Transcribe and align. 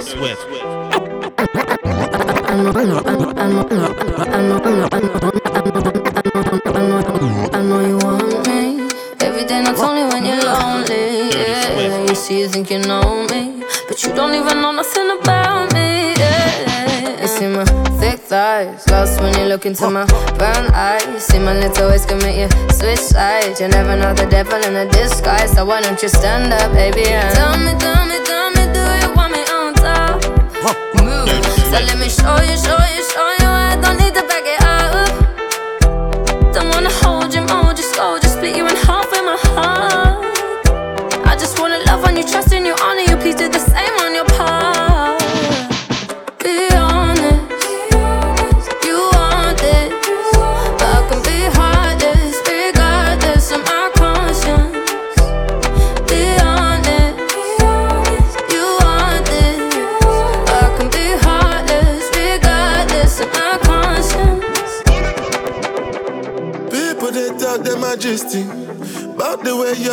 Dirty 0.00 0.12
Swift. 0.12 0.46
I 7.52 7.62
know 7.62 7.80
you 7.80 7.98
want 7.98 8.48
me. 8.48 8.88
Every 9.20 9.44
day, 9.44 9.62
not 9.62 9.78
only 9.78 10.04
when 10.04 10.24
you're 10.24 10.42
lonely. 10.42 11.30
Yeah. 11.30 12.08
You 12.08 12.14
see, 12.14 12.40
you 12.40 12.48
think 12.48 12.70
you 12.70 12.78
know 12.78 13.26
me, 13.30 13.62
but 13.88 14.02
you 14.02 14.14
don't 14.14 14.34
even 14.34 14.62
know 14.62 14.72
nothing 14.72 15.10
about 15.20 15.72
me. 15.74 16.14
Yeah. 16.16 17.20
You 17.20 17.28
see 17.28 17.46
my 17.48 17.64
thick 18.00 18.20
thighs, 18.20 18.88
lost 18.88 19.20
when 19.20 19.38
you 19.38 19.44
look 19.44 19.66
into 19.66 19.90
my 19.90 20.06
brown 20.38 20.72
eyes. 20.72 21.04
You 21.06 21.20
See 21.20 21.38
my 21.38 21.52
little 21.58 21.88
ways 21.90 22.06
can 22.06 22.18
make 22.18 22.38
you 22.38 22.48
switch 22.72 22.98
sides. 23.00 23.60
You 23.60 23.68
never 23.68 23.96
know 23.96 24.14
the 24.14 24.26
devil 24.26 24.62
in 24.64 24.76
a 24.76 24.90
disguise, 24.90 25.52
so 25.52 25.66
why 25.66 25.82
don't 25.82 26.00
you 26.02 26.08
stand 26.08 26.52
up, 26.52 26.72
baby? 26.72 27.04
And 27.08 27.34
tell 27.34 27.58
me, 27.58 27.74
tell 27.78 28.06
me, 28.06 28.18
tell 28.24 28.50
me, 28.52 28.59
Move. 30.62 31.28
So 31.70 31.78
let 31.88 31.98
me 31.98 32.08
show 32.10 32.36
you, 32.44 32.56
show 32.58 32.76
you, 32.92 33.02
show 33.08 33.28
you. 33.40 33.48
I 33.48 33.78
don't 33.80 33.96
need 33.96 34.12
to 34.12 34.22
back 34.28 34.44
it 34.44 34.60
up. 34.62 35.08
Don't 36.52 36.68
wanna 36.68 36.90
hold 37.00 37.32
you, 37.32 37.40
mold 37.42 37.78
you 37.78 37.84
slow, 37.84 38.18
just 38.18 38.34
split 38.34 38.56
you 38.56 38.66
in 38.68 38.76
half 38.76 39.10
with 39.10 39.24
my 39.24 39.38
heart. 39.54 40.20
I 41.26 41.34
just 41.36 41.58
wanna 41.58 41.78
love 41.86 42.04
on 42.04 42.16
you, 42.16 42.24
trust 42.24 42.52
in 42.52 42.66
you, 42.66 42.74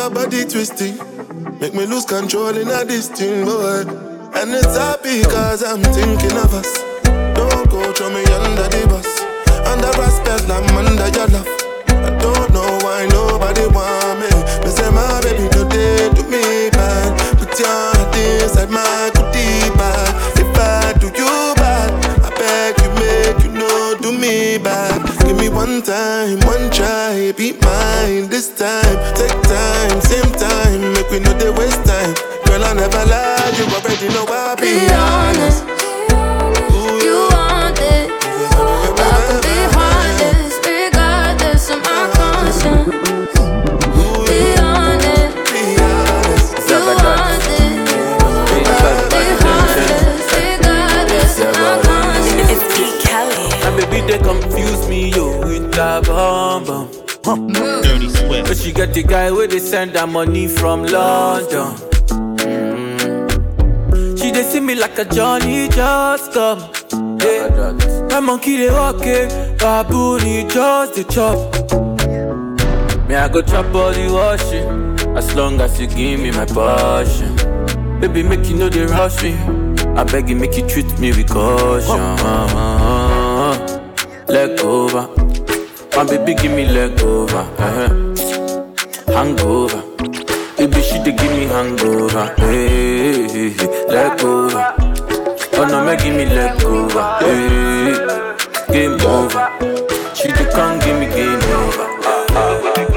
your 0.08 0.14
body 0.14 0.44
twisting. 0.44 0.96
Make 1.60 1.74
me 1.74 1.84
lose 1.84 2.04
control 2.04 2.56
in 2.56 2.68
a 2.68 2.84
thing, 2.84 3.44
boy 3.44 3.82
And 4.34 4.54
it's 4.54 4.76
happy 4.76 5.22
cause 5.24 5.62
I'm 5.62 5.82
thinking 5.82 6.36
of 6.38 6.54
us. 6.54 6.70
Don't 7.34 7.68
go 7.68 7.92
throw 7.92 8.10
me 8.10 8.24
under 8.24 8.68
the 8.72 8.86
bus. 8.88 9.08
Under 9.68 9.92
respect, 10.00 10.48
I'm 10.48 10.64
under 10.76 11.08
your 11.12 11.28
love. 11.28 11.48
I 11.88 12.10
don't 12.20 12.48
know 12.54 12.78
why 12.84 13.06
nobody 13.10 13.66
want 13.68 14.20
me. 14.20 14.30
Me 14.64 14.70
say 14.70 14.90
my 14.90 15.20
baby 15.22 15.48
today 15.50 16.08
do 16.14 16.22
me 16.24 16.70
bad. 16.70 17.12
Put 17.38 17.58
your 17.58 17.68
heart 17.68 18.16
inside 18.16 18.70
my 18.70 19.10
goodie 19.14 19.68
bag 19.76 20.14
If 20.40 20.56
I 20.56 20.94
do 21.00 21.08
you 21.08 21.54
bad 21.56 21.90
I 22.24 22.30
beg 22.38 22.74
you 22.80 22.90
make 23.00 23.44
you 23.44 23.52
know 23.58 23.96
do 24.00 24.12
me 24.12 24.58
bad. 24.58 25.02
Give 25.26 25.36
me 25.36 25.48
one 25.48 25.82
time, 25.82 26.40
one 26.40 26.70
try 26.70 27.32
Be 27.36 27.52
mine 27.52 28.28
this 28.28 28.56
time. 28.56 28.96
Take 29.16 29.42
time 29.42 29.97
We 31.10 31.20
know 31.20 31.32
they 31.38 31.48
waste 31.48 31.87
the 59.02 59.06
guy 59.06 59.30
where 59.30 59.46
they 59.46 59.60
send 59.60 59.92
her 59.92 60.08
money 60.08 60.48
from 60.48 60.82
London. 60.82 61.72
Mm. 62.38 64.18
She 64.18 64.32
they 64.32 64.42
see 64.42 64.58
me 64.58 64.74
like 64.74 64.98
a 64.98 65.04
Johnny 65.04 65.68
just 65.68 66.32
come. 66.32 66.58
Yeah. 67.22 68.08
My 68.10 68.18
monkey 68.18 68.56
they 68.56 68.70
walk 68.70 68.98
baboon 69.60 70.20
he 70.22 70.42
just 70.48 70.94
the 70.94 71.04
chop. 71.04 71.38
Me 73.08 73.14
I 73.14 73.28
go 73.28 73.40
chop 73.40 73.72
all 73.72 73.92
the 73.92 74.10
washing, 74.10 75.16
as 75.16 75.32
long 75.36 75.60
as 75.60 75.80
you 75.80 75.86
give 75.86 76.18
me 76.18 76.32
my 76.32 76.46
passion. 76.46 77.36
Baby 78.00 78.24
make 78.24 78.46
you 78.48 78.56
know 78.56 78.68
they 78.68 78.84
rush 78.86 79.22
me. 79.22 79.34
I 79.94 80.02
beg 80.02 80.28
you 80.28 80.34
make 80.34 80.56
you 80.56 80.66
treat 80.68 80.90
me 80.98 81.12
with 81.12 81.28
caution. 81.28 82.02
Leg 84.26 84.58
over. 84.60 85.06
My 85.94 86.04
baby 86.04 86.34
give 86.34 86.50
me 86.50 86.66
leg 86.66 87.00
over. 87.00 87.46
uh 87.58 88.07
Hangover. 89.18 89.82
Baby 90.56 90.80
she 90.80 91.02
dey 91.02 91.10
give 91.12 91.32
me 91.32 91.44
hangover. 91.46 92.32
Eh, 92.38 92.44
hey, 92.44 93.28
hey, 93.34 93.50
hey. 93.50 93.86
leg 93.88 94.20
over. 94.22 94.74
Oh 95.58 95.64
no, 95.68 95.84
make 95.84 95.98
give 96.04 96.14
me 96.14 96.24
let 96.26 96.56
go. 96.62 96.88
Hey, 97.18 97.96
game 98.72 99.00
over. 99.00 99.46
She 100.14 100.28
dey 100.28 100.48
come 100.52 100.78
give 100.78 100.96
me 101.00 101.06
game 101.06 101.42
over. 101.58 102.87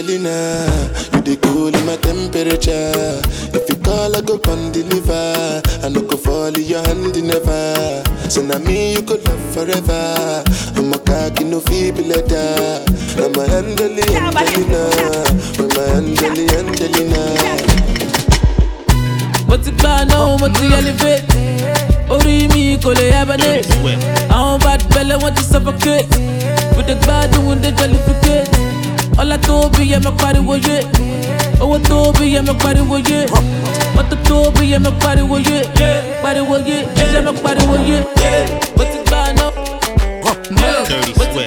Angelina, 0.00 0.68
you 1.16 1.20
the 1.24 1.36
cool 1.40 1.72
in 1.72 1.86
my 1.86 1.96
temperature. 1.96 3.16
If 3.56 3.64
you 3.70 3.76
call, 3.80 4.14
I 4.14 4.20
go 4.20 4.36
come 4.36 4.70
deliver. 4.70 5.62
I 5.82 5.88
no 5.88 6.02
go 6.02 6.18
fall 6.18 6.52
in 6.52 6.60
your 6.68 6.84
hand 6.84 7.16
never. 7.24 8.04
So 8.28 8.42
now 8.42 8.58
me 8.58 8.92
you 8.92 9.00
could 9.02 9.24
love 9.24 9.40
forever. 9.56 10.44
I'm 10.76 10.92
a 10.92 10.98
cocky 11.00 11.44
no 11.44 11.60
feeble 11.60 12.04
letter. 12.04 12.84
I'm 13.24 13.32
a 13.40 13.44
Angeli, 13.56 14.04
Angelina, 14.12 14.84
I'm 15.64 15.72
a 15.72 15.82
Angeli, 15.96 16.44
Angelina. 16.60 17.22
mo 19.48 19.56
ti 19.56 19.70
gbà 19.70 20.04
náà 20.10 20.36
mo 20.40 20.48
ti 20.52 20.66
elevate 20.76 21.40
orí 22.10 22.48
mi 22.52 22.76
kò 22.82 22.90
lè 22.98 23.04
hibernate 23.14 23.62
Dirty 23.62 23.72
Swift. 23.80 24.04
àwọn 24.36 24.58
bad 24.64 24.82
belle 24.94 25.14
wọn 25.22 25.32
ti 25.36 25.42
suffocate 25.42 26.18
we 26.76 26.82
dey 26.88 26.96
gbádùn 27.04 27.46
we 27.48 27.54
dey 27.62 27.72
jollificate 27.78 28.50
ọlá 29.18 29.36
tó 29.46 29.68
bí 29.78 29.84
yẹ 29.92 29.98
mọ 30.04 30.10
pariwo 30.22 30.54
yé 30.66 30.76
owó 31.60 31.78
tó 31.88 32.12
bí 32.20 32.34
yẹ 32.34 32.40
mọ 32.46 32.52
pariwo 32.64 32.96
yé 33.10 33.18
mọ́tò 33.96 34.16
tó 34.28 34.50
bí 34.60 34.64
yẹ 34.72 34.78
mọ 34.78 34.90
pariwo 35.02 35.36
yé 35.48 35.58
pariwo 36.22 36.56
yé 36.68 36.76
iṣẹ́ 37.02 37.22
mọ 37.26 37.32
pariwo 37.44 37.74
yé 37.88 37.98
mo 38.76 38.84
ti 38.92 38.98
gbà 39.06 39.20
náà 39.36 39.50
mo 41.16 41.24
ti 41.24 41.45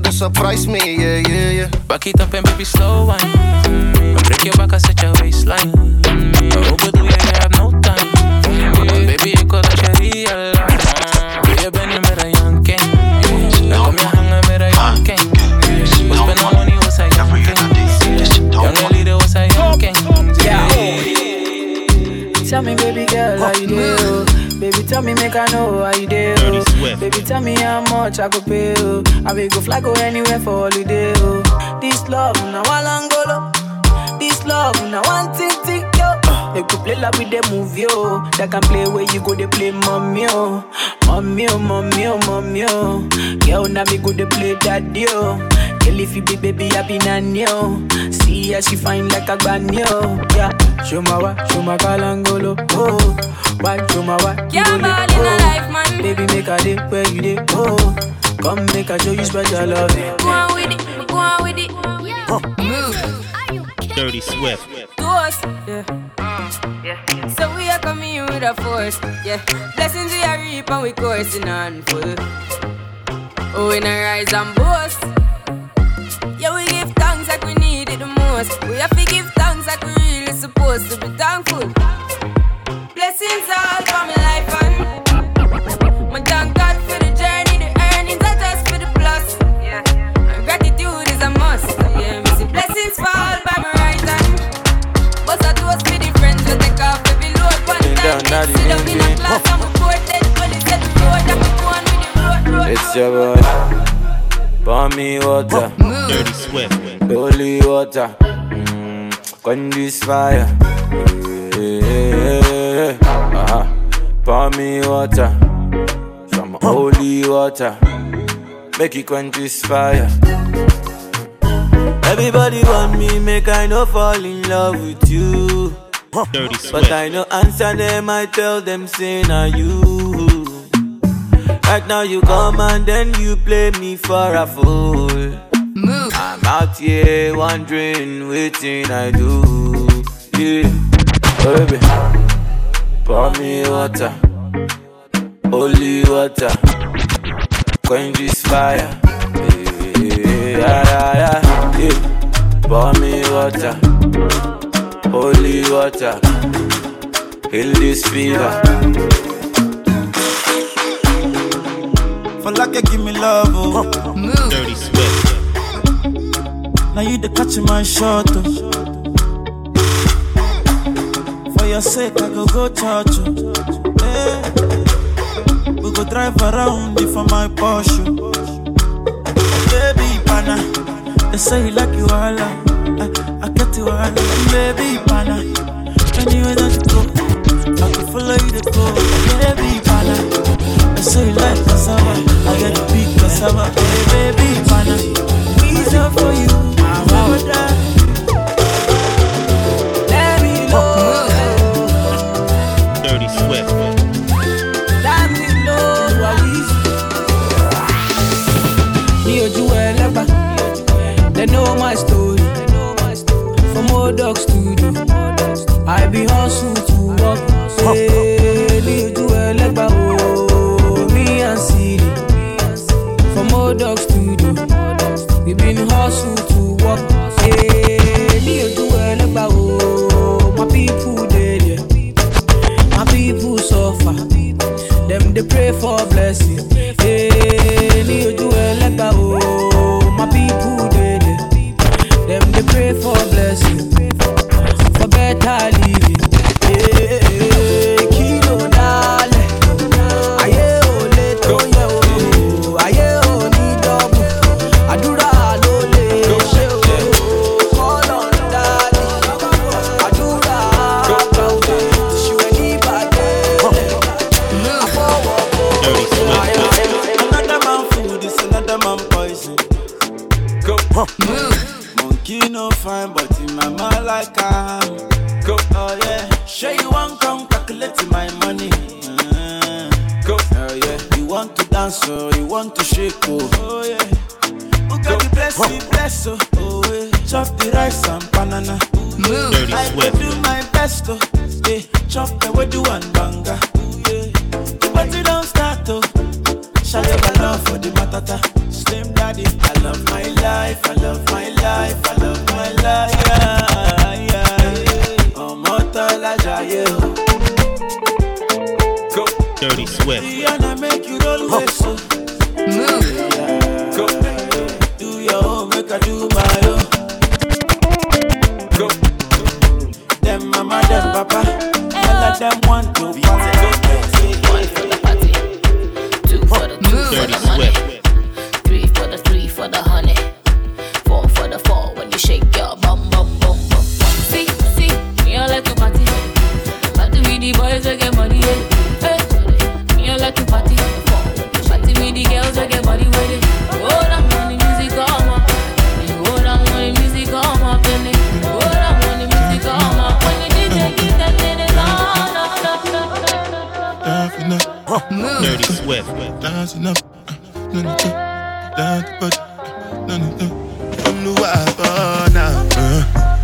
bent 0.00 0.06
een 0.06 0.12
surprise, 0.12 0.62
surprise 0.62 0.70
me, 0.70 1.00
yeah, 1.00 1.20
yeah, 1.20 1.50
yeah. 1.50 1.68
Back 1.86 2.06
it 2.06 2.20
up 2.20 2.34
and 2.34 2.44
baby 2.44 2.64
slow 2.64 3.06
wine. 3.06 3.30
Mm, 3.68 4.26
break 4.26 4.44
your 4.44 4.56
back 4.56 4.72
and 4.72 4.80
set 4.80 5.00
your 5.00 5.12
waistline. 5.20 5.70
Mm, 5.70 6.56
oh, 6.56 6.76
but 6.82 6.94
we 7.00 7.06
you 7.06 7.34
have 7.38 7.52
no 7.58 7.70
time. 7.80 8.10
Mm, 8.48 9.06
baby, 9.06 9.30
ik 9.30 9.50
wil 9.50 9.60
dat 9.60 9.78
je 9.78 9.92
realize. 9.92 10.62
Mm, 11.42 11.58
je 11.62 11.70
bent 11.70 11.86
niet 11.86 12.00
meer 12.00 12.24
een 12.24 12.30
young 12.30 12.62
king. 12.62 12.80
Dan 13.68 13.84
kom 13.84 13.98
je 13.98 14.06
hangen 14.14 14.44
met 14.48 14.60
een 14.60 14.70
young 14.70 15.02
king. 15.04 15.20
We 16.08 16.14
spend 16.14 16.52
money, 16.52 16.74
was 16.74 16.96
hij 16.96 17.08
young 17.08 17.44
king. 17.44 17.58
Young 18.50 18.90
leader, 18.90 19.16
was 19.16 19.32
hij 19.32 19.46
young 19.46 19.78
king. 19.78 19.96
Tell 22.48 22.62
me, 22.62 22.74
baby 22.74 23.06
girl, 23.06 23.38
how 23.38 23.52
you 23.54 23.66
do? 23.66 24.24
Baby, 24.58 24.84
tell 24.84 25.02
me, 25.02 25.14
make 25.14 25.34
I 25.34 25.44
know 25.50 25.82
how 25.82 25.92
you 25.92 26.06
do. 26.06 26.13
Tell 27.24 27.40
me 27.40 27.54
how 27.54 27.80
much 27.90 28.18
I 28.18 28.28
go 28.28 28.40
pay. 28.42 28.74
Oh. 28.78 29.02
I 29.24 29.32
will 29.32 29.48
go 29.48 29.60
fly, 29.60 29.80
go 29.80 29.92
anywhere 29.94 30.38
for 30.40 30.68
holiday. 30.70 31.12
Oh. 31.16 31.78
This 31.80 32.06
love, 32.08 32.36
now 32.52 32.62
one 32.64 32.84
angolo. 32.84 34.18
This 34.18 34.44
love, 34.44 34.74
now 34.90 35.02
one 35.02 35.32
thing, 35.34 35.50
thing, 35.64 35.82
yo. 35.98 36.20
They 36.54 36.62
could 36.62 36.80
play 36.84 36.94
like 36.96 37.16
with 37.18 37.30
the 37.30 37.40
movie, 37.50 37.82
yo. 37.82 38.22
They 38.36 38.46
can 38.46 38.60
play 38.62 38.86
where 38.86 39.04
you 39.12 39.20
go, 39.22 39.34
they 39.34 39.46
play 39.46 39.70
mommy, 39.70 40.26
oh. 40.28 40.64
Mommy, 41.06 41.46
oh, 41.48 41.58
mommy, 41.58 42.06
oh, 42.06 42.18
mommy, 42.26 42.64
oh. 42.68 43.08
Girl, 43.46 43.64
now 43.68 43.84
me 43.84 43.96
go, 43.98 44.12
they 44.12 44.26
play 44.26 44.54
daddy, 44.56 45.06
oh. 45.08 45.38
Girl, 45.94 46.02
if 46.02 46.16
you 46.16 46.22
be 46.22 46.34
baby, 46.34 46.72
I 46.72 46.82
be 46.88 46.98
nanny, 46.98 47.44
oh. 47.46 47.86
See 48.10 48.50
how 48.50 48.60
she 48.60 48.74
fine 48.74 49.08
like 49.10 49.28
a 49.28 49.36
granny, 49.36 49.78
oh. 49.86 50.20
Yeah, 50.34 50.50
show 50.82 51.00
my 51.00 51.18
wa, 51.22 51.36
show 51.46 51.62
my 51.62 51.76
kalangolo, 51.76 52.58
oh. 52.72 52.98
Why, 53.60 53.76
show 53.86 54.02
my 54.02 54.16
wa, 54.16 54.34
Yeah, 54.50 54.66
you 54.74 54.78
go 54.78 54.82
ball 54.82 55.04
in 55.04 55.10
a 55.10 55.30
oh. 55.30 55.36
life, 55.46 55.70
man. 55.70 56.02
Baby, 56.02 56.26
make 56.34 56.48
a 56.48 56.56
day 56.58 56.74
where 56.88 57.06
you 57.08 57.22
dey, 57.22 57.38
oh. 57.50 57.94
Come 58.42 58.66
make 58.74 58.90
a 58.90 58.98
show 58.98 59.12
you 59.12 59.24
special 59.24 59.68
love. 59.68 59.94
Go 60.18 60.28
on 60.28 60.54
with 60.54 60.72
it, 60.72 61.06
go 61.06 61.14
on 61.16 61.42
with 61.44 61.58
it. 61.58 61.70
Move. 62.58 63.94
Dirty 63.94 64.20
Swift. 64.20 64.66
to 64.96 65.04
us. 65.06 65.40
Yeah. 65.68 67.28
So 67.28 67.54
we 67.54 67.70
are 67.70 67.78
coming 67.78 68.20
with 68.26 68.42
a 68.42 68.54
force. 68.60 68.98
Yeah. 69.24 69.40
Blessings 69.76 70.10
we 70.10 70.22
are 70.24 70.38
reap 70.40 70.68
and 70.68 70.82
we 70.82 70.90
coursing 70.90 71.48
on 71.48 71.82
full. 71.82 72.14
Oh, 73.56 73.68
we 73.68 73.78
not 73.78 73.94
rise 74.02 74.32
and 74.32 74.52
boast. 74.56 75.23
Yeah, 76.38 76.54
we 76.54 76.66
give 76.66 76.90
thanks 76.96 77.28
like 77.28 77.44
we 77.44 77.54
need 77.54 77.88
it 77.88 77.98
the 77.98 78.06
most. 78.06 78.52
We 78.68 78.76
have 78.76 78.90
to 78.90 79.04
give 79.06 79.26
thanks 79.36 79.66
like 79.66 79.82
we 79.84 79.94
really 80.20 80.32
supposed 80.32 80.90
to 80.90 80.96
be 80.98 81.08
thankful. 81.16 81.64
Blessings 82.94 83.48
all 83.48 83.80
for 83.88 84.02
my 84.08 84.16
life 84.28 84.48
and 84.62 86.12
my 86.12 86.20
thank 86.20 86.54
God 86.54 86.76
for 86.88 86.98
the 87.00 87.10
journey, 87.16 87.56
the 87.64 87.70
earnings 87.96 88.22
are 88.22 88.36
just 88.38 88.68
for 88.68 88.78
the 88.78 88.88
plus. 89.00 89.36
Yeah. 89.62 89.82
And 90.30 90.44
gratitude 90.44 91.08
is 91.08 91.20
a 91.22 91.30
must. 91.38 91.68
Yeah, 91.96 92.20
me 92.20 92.30
see 92.38 92.48
blessings 92.52 92.96
fall 92.96 93.36
by 93.48 93.56
my 93.64 93.72
right 93.80 94.00
hand. 94.04 94.40
But 95.26 95.40
I 95.44 95.52
do 95.54 95.64
us 95.72 95.80
with 95.88 96.00
the 96.04 96.12
friends 96.18 96.42
we 96.44 96.52
take 96.60 96.80
off 96.80 97.00
every 97.08 97.32
load 97.38 97.58
one 97.66 97.80
Sit 97.82 97.96
down, 97.96 98.20
time. 98.20 98.30
daddy, 98.30 98.52
Sit 98.52 98.68
down 98.68 98.88
in 98.88 99.00
a 99.00 99.04
baby. 99.08 99.14
class 99.20 99.42
and 99.50 99.60
we 99.62 99.68
board 99.80 100.00
dead 100.04 100.24
police 100.36 100.64
set 100.68 100.80
the 100.84 100.90
road 101.00 101.24
and 101.32 101.38
we 101.40 101.48
go 101.56 101.66
on 101.72 101.84
with 101.88 102.00
the 102.04 102.20
road, 102.20 102.42
road, 102.52 102.70
It's 102.76 102.84
road. 102.92 102.96
your 102.96 103.10
boy. 103.36 103.83
Pour 104.64 104.88
me 104.96 105.18
water, 105.18 105.70
Dirty 106.08 106.32
Swift. 106.32 106.72
holy 107.12 107.60
water. 107.60 108.16
Mm, 108.20 109.10
quench 109.42 109.74
this 109.74 110.02
fire. 110.02 110.48
Yeah, 111.58 112.96
uh-huh. 113.02 113.64
Pour 114.24 114.50
me 114.56 114.80
water, 114.80 115.30
some 116.32 116.56
holy 116.62 117.28
water. 117.28 117.76
Make 118.78 118.96
it 118.96 119.06
quench 119.06 119.36
this 119.36 119.62
fire. 119.62 120.08
Everybody 122.04 122.62
want 122.64 122.98
me, 122.98 123.18
make 123.18 123.48
I 123.48 123.66
no 123.66 123.84
fall 123.86 124.24
in 124.24 124.42
love 124.48 124.80
with 124.80 125.08
you. 125.10 125.76
Dirty 126.32 126.68
But. 126.72 126.90
I 126.90 127.08
no 127.08 127.24
answer 127.30 127.76
them, 127.76 128.08
I 128.08 128.26
tell 128.26 128.60
them, 128.62 128.86
say, 128.86 129.22
na 129.22 129.44
you. 129.44 129.93
Right 131.74 131.88
now 131.88 132.02
you 132.02 132.20
come 132.20 132.60
and 132.60 132.86
then 132.86 133.12
you 133.14 133.34
play 133.34 133.72
me 133.72 133.96
for 133.96 134.32
a 134.36 134.46
fool. 134.46 135.10
I'm 135.10 136.44
out 136.46 136.78
here 136.78 137.36
wondering, 137.36 138.28
waiting 138.28 138.88
I 138.92 139.10
do. 139.10 139.42
Yeah, 140.38 140.70
oh, 141.40 141.66
baby, 141.66 141.78
pour 143.04 143.32
me 143.32 143.68
water, 143.68 144.14
holy 145.50 146.04
water, 146.04 146.52
quench 147.84 148.18
this 148.18 148.40
fire. 148.42 149.00
Yeah, 149.98 150.54
yeah, 150.62 151.12
yeah, 151.22 151.76
yeah. 151.76 152.60
Pour 152.68 152.92
me 153.00 153.22
water, 153.34 153.74
holy 155.10 155.68
water, 155.72 156.20
heal 157.50 157.72
this 157.74 158.06
fever. 158.06 159.33
Like 162.58 162.74
you 162.74 162.82
give 162.82 163.00
me 163.04 163.12
love, 163.12 163.48
oh. 163.52 163.90
Dirty 164.50 164.74
Swift. 164.74 165.24
Now 166.94 167.00
you 167.02 167.18
the 167.18 167.28
catch 167.34 167.56
my 167.58 167.82
shot, 167.82 168.26
oh. 168.30 168.42
For 171.58 171.66
your 171.66 171.80
sake, 171.80 172.20
I 172.20 172.28
go 172.28 172.46
go 172.46 172.68
church, 172.68 173.18
oh. 173.20 173.52
Hey. 174.00 174.42
We 175.80 175.90
go 175.92 176.04
drive 176.04 176.36
around 176.42 177.00
it 177.00 177.08
for 177.08 177.24
my 177.24 177.48
Porsche. 177.48 178.18
oh. 178.20 178.32
Baby, 179.70 180.08
pana, 180.24 180.56
they 181.30 181.38
say 181.38 181.64
you 181.66 181.70
like 181.72 181.94
you 181.96 182.06
all, 182.06 182.38
oh. 182.38 182.62
I, 183.00 183.46
I 183.46 183.48
get 183.50 183.76
you 183.76 183.88
all, 183.88 184.12
oh. 184.16 184.48
baby, 184.52 184.98
pana. 185.06 185.36
Anywhere 186.16 186.54
that 186.54 186.72
you 186.74 186.82
go, 186.88 187.00
I 187.84 187.90
can 187.92 188.06
follow 188.12 188.34
you 188.34 188.50
to 188.50 188.62
go, 188.70 188.84
baby, 189.40 189.80
pana. 189.84 189.93
Say 191.04 191.28
you 191.28 191.34
like 191.34 191.58
cassava, 191.66 192.12
I 192.48 192.58
get 192.60 192.72
the 192.74 192.82
big 192.92 193.08
cassava, 193.20 193.64
hey, 194.10 194.32
baby, 194.36 194.48
pana. 194.68 194.96
For 196.14 196.32
you, 196.32 196.46
you 196.46 196.84
are 196.84 197.74
ní 209.26 209.40
ojú 209.46 209.64
ẹlẹ́gbà 209.86 210.22
they 211.36 211.46
know 211.52 211.68
my 211.82 211.94
story 212.02 212.44
from 213.72 213.86
old 213.98 214.14
dog 214.20 214.36
studio 214.44 214.88
i 215.98 216.00
be 216.12 216.22
hustle 216.32 216.73
Dirty 354.94 355.64
Swift. 355.64 356.08
Dancing 356.40 356.86
up. 356.86 356.96
None 357.72 357.86
of 357.86 357.98
them. 357.98 358.14
Dance, 358.76 359.10
but 359.20 359.34
none 360.06 360.22
of 360.22 360.38
them. 360.38 360.52
I'm 361.04 361.24
the 361.24 361.32
wife 361.34 361.74
for 361.74 362.30
now. 362.30 362.52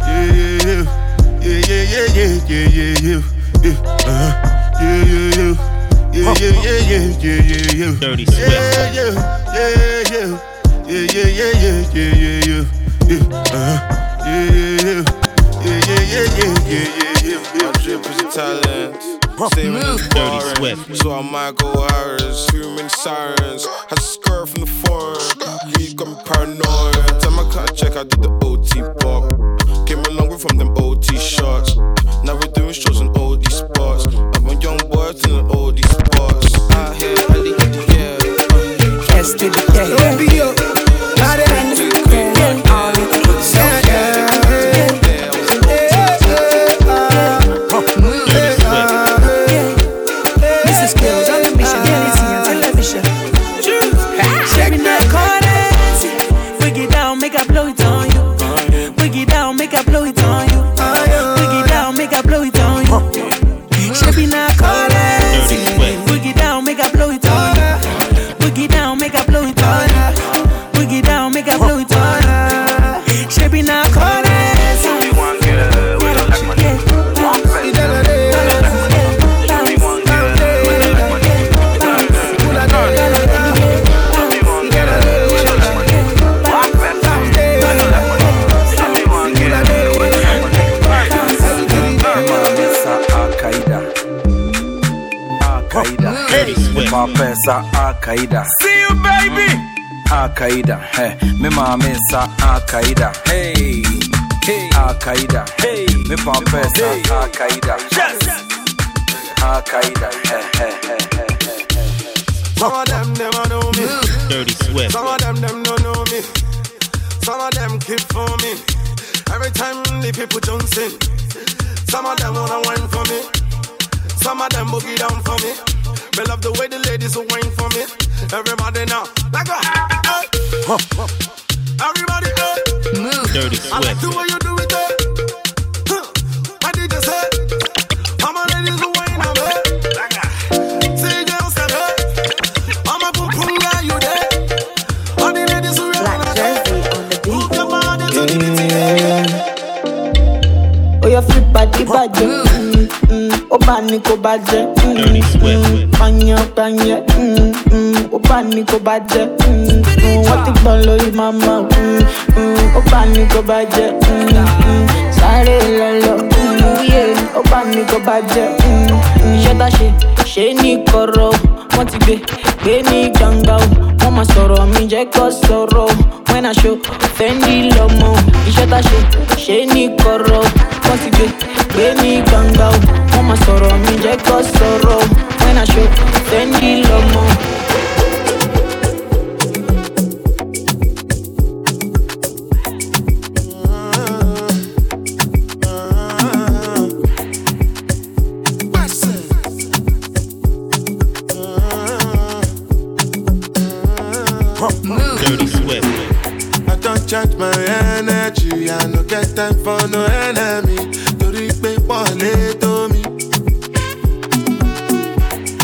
Yeah, 0.06 0.30
yeah, 0.30 0.62
yeah. 0.64 0.84
Yeah, 1.42 1.58
yeah, 1.66 1.82
yeah, 1.90 2.38
yeah, 2.46 2.66
yeah, 2.70 2.94
yeah. 3.02 3.22
Yeah, 3.62 3.76
yeah, 4.80 5.38
yeah. 5.38 5.54
Yeah, 6.12 6.34
yeah, 6.38 6.54
yeah, 6.62 7.04
yeah, 7.18 7.38
yeah, 7.42 7.74
yeah. 7.74 7.92
Dirty 7.98 8.24
Swift. 8.26 8.40
Yeah, 8.40 8.92
yeah, 8.92 9.10
yeah, 9.54 9.70
yeah. 10.10 10.30
Yeah, 10.86 11.04
yeah, 11.10 11.28
yeah, 11.28 11.52
yeah, 11.60 11.78
yeah, 11.94 12.14
yeah, 12.14 12.46
yeah. 12.46 12.64
Yeah, 13.08 13.26
yeah, 14.24 14.86
yeah. 14.86 15.02
Yeah, 15.60 15.78
yeah, 15.88 16.02
yeah, 16.12 16.26
yeah, 16.38 16.54
yeah, 16.70 16.86
yeah, 17.00 17.26
yeah. 17.26 17.40
My 17.58 17.72
drip 17.82 18.06
is 18.06 18.18
a 18.20 18.30
talent. 18.30 19.19
Saving 19.48 19.72
Move. 19.72 20.00
Dirty 20.10 20.14
foreign, 20.14 20.56
Swift. 20.56 20.96
So 20.98 21.12
I 21.12 21.22
might 21.22 21.56
go 21.56 21.86
Harris. 21.88 22.46
Too 22.46 22.74
many 22.76 22.88
sirens. 22.90 23.66
I 23.90 23.94
to 23.94 24.02
skirt 24.02 24.48
from 24.50 24.60
the 24.60 24.66
foreign. 24.66 25.20
You 25.78 25.94
got 25.94 26.08
me 26.08 26.16
paranoid. 26.26 26.96
Every 26.96 27.20
time 27.20 27.38
I 27.38 27.50
cut 27.50 27.70
a 27.70 27.74
check, 27.74 27.96
I 27.96 28.04
did 28.04 28.20
the 28.22 28.30
OT 28.44 28.82
pop. 29.00 29.24
Came 29.86 30.00
a 30.00 30.10
long 30.10 30.28
way 30.28 30.38
from 30.38 30.58
them 30.58 30.74
OT 30.76 31.16
shots. 31.16 31.76
Now 32.22 32.34
we're 32.34 32.52
doing 32.52 32.72
shows 32.72 33.00
in 33.00 33.08
OD 33.16 33.50
spots. 33.50 34.04
I'm 34.36 34.46
a 34.46 34.54
young 34.60 34.78
boy 34.92 35.08
in 35.08 35.32
the 35.32 35.44
OD 35.56 35.80
spots. 35.88 36.52
Out 36.76 36.96
here, 36.96 37.16
Ali, 37.30 37.56
yeah. 37.96 39.16
S 39.16 39.32
to 39.32 39.48
the 39.48 39.64
K. 39.72 39.88
Baby, 39.96 40.36
yo. 40.36 40.52
Not 41.16 41.99
Mapesa 98.10 98.16
Akaida. 98.16 98.46
See 98.60 98.80
you, 98.80 98.88
baby. 99.02 99.46
Akaida. 100.08 100.80
Hey, 100.80 101.16
me 101.38 101.48
mama 101.50 101.94
sa 102.10 102.26
Akaida. 102.38 103.14
Hey, 103.26 103.82
hey, 104.42 104.68
Akaida. 104.70 105.48
Hey, 105.60 105.86
me 106.08 106.16
papesa 106.16 107.02
Akaida. 107.04 107.76
Yes. 107.92 108.18
Akaida. 109.38 110.10
Hey, 110.26 110.42
hey, 110.54 110.72
hey, 110.82 110.98
hey, 111.12 111.28
hey, 111.42 111.66
hey. 111.70 112.14
Some 112.56 112.72
of 112.72 112.86
them 112.86 113.12
never 113.14 113.48
know 113.48 113.70
me. 113.72 113.86
Dirty 114.28 114.54
Swift. 114.64 114.92
Some 114.92 115.06
of 115.06 115.20
them 115.20 115.36
them 115.36 115.62
don't 115.62 115.82
know 115.82 116.04
me. 116.10 116.20
Some 117.22 117.40
of 117.40 117.50
them 117.52 117.78
keep 117.78 118.00
for 118.12 118.26
me. 118.42 118.52
Every 119.32 119.50
time 119.52 119.82
the 120.02 120.12
people 120.12 120.40
jump 120.40 120.62
in. 120.76 120.90
Some 121.88 122.06
of 122.06 122.16
them 122.18 122.34
wanna 122.34 122.60
wine 122.66 122.88
for 122.88 123.04
me. 123.06 123.22
Some 124.18 124.40
of 124.42 124.50
them 124.50 124.66
boogie 124.66 124.96
down 124.96 125.22
for 125.22 125.38
me. 125.44 125.79
Me 126.16 126.24
love 126.26 126.42
the 126.42 126.50
way 126.58 126.66
the 126.68 126.78
ladies 126.90 127.14
will 127.16 127.26
wine 127.30 127.50
for 127.56 127.68
me. 127.70 127.82
Everybody 128.34 128.84
now, 128.86 129.04
like 129.32 129.48
a 129.48 129.58
hey. 130.08 130.26
Everybody, 131.80 132.30
hey. 132.36 132.56
Move. 133.00 133.30
Dirty 133.32 133.58
I 133.72 133.78
like 133.80 133.98
the 134.00 134.10
way 134.10 134.26
you 134.28 134.38
do 134.42 134.52
it, 134.58 134.72
hey. 134.72 134.90
Huh. 135.88 136.04
What 136.62 136.74
did 136.74 136.92
you 136.92 137.00
say? 137.00 137.24
How 138.20 138.32
my 138.32 138.44
ladies 138.52 138.78
will 138.82 138.92
wine 138.92 139.22
on 139.22 139.34
me. 139.38 139.48
Like 139.96 140.16
a 140.18 140.24
See 140.98 141.24
girls 141.24 141.54
said, 141.54 141.70
hey. 141.70 141.94
I'm 142.90 143.00
a 143.06 143.10
boom 143.14 143.30
boom 143.30 143.54
guy, 143.62 143.80
you 143.86 143.96
there? 144.02 144.28
All 145.22 145.32
the 145.32 145.46
ladies 145.46 145.78
who 145.78 145.84
really 145.88 146.04
Black 146.04 146.18
wanna 146.18 146.34
jersey 146.34 146.82
on 146.90 147.06
the 147.08 147.16
beat. 147.22 147.32
Move 147.32 147.54
your 147.54 147.66
body 147.70 148.06
to 148.12 148.22
the 148.26 148.36
beat. 148.58 148.74
Oh, 151.02 151.08
your 151.08 151.22
flip 151.22 151.46
body 151.54 151.84
bàjẹ́. 151.86 152.39
Mm, 153.50 153.56
mm, 153.56 153.56
Ó 153.56 153.58
bá 153.66 153.80
ní 153.80 153.98
kó 153.98 154.14
bàjẹ́. 154.24 154.66
Mm, 154.84 154.94
Dirty 154.94 155.22
Swift. 155.22 155.68
mm, 155.68 155.90
Pààyàn 155.98 156.44
pààyàn. 156.56 157.00
Mm, 157.18 157.52
mm, 157.72 157.94
Ó 158.12 158.18
bá 158.28 158.42
ní 158.42 158.62
kó. 158.64 158.78
Mm, 158.78 159.82
mm, 160.02 160.22
Wọ́n 160.26 160.38
ti 160.44 160.50
gbọ́n 160.60 160.78
lórí 160.86 161.10
màmá. 161.18 161.54
Mm, 161.78 162.02
mm, 162.36 162.76
Ó 162.76 162.80
bá 162.90 163.04
ní 163.12 163.22
kó. 163.32 163.40
Mm, 163.42 163.52
mm, 164.66 164.86
Sáré 165.18 165.56
lọ́lọ́. 165.78 166.16
Mm, 166.18 166.78
Ó 167.38 167.42
bá 167.50 167.64
ní 167.64 167.82
kó. 167.90 167.98
Mm, 167.98 168.90
mm, 169.24 169.34
Iṣẹ́ 169.36 169.58
tá 169.58 169.68
ṣe 169.76 169.86
ṣe 170.32 170.54
ní 170.62 170.70
kọ̀rọ̀. 170.92 171.32
Wọ́n 171.76 171.86
ti 171.90 171.98
gbé 171.98 172.14
gbé 172.62 172.82
ní 172.90 173.10
gbangba 173.14 173.56
o. 173.56 173.66
Wọ́n 174.00 174.12
máa 174.16 174.24
sọ̀rọ̀ 174.34 174.66
mi 174.72 174.86
jẹ́ 174.90 175.04
kó 175.14 175.30
sọ̀rọ̀ 175.30 175.86
o. 175.86 175.88
When 176.32 176.46
I 176.46 176.52
show 176.52 176.76
Fendi 177.16 177.70
lọ́mọ 177.76 178.08
o. 178.08 178.16
Iṣẹ́ 178.48 178.66
tá 178.70 178.78
ṣe 178.88 178.98
ṣe 179.44 179.66
ní 179.74 179.88
kọ̀rọ̀ 180.02 180.44
ti 181.02 181.10
gbé 181.74 181.86
ní 182.02 182.10
gbangba 182.26 182.66
o. 182.68 182.76
Wọ́n 183.12 183.24
máa 183.28 183.38
sọ̀rọ̀ 183.44 183.74
mi 183.84 183.94
jẹ́ 184.04 184.16
kó. 184.26 184.36
When 185.42 185.58
I 185.58 185.64
show 185.72 185.86
Fendi 186.28 186.70
lọ́mọ 186.88 187.22
time 209.40 209.56
for 209.64 209.80
no 209.88 210.04
enemy 210.28 210.76
torí 211.18 211.48
pé 211.62 211.70
pọ̀ 211.88 212.04
tó 212.62 212.72
mi. 212.92 213.00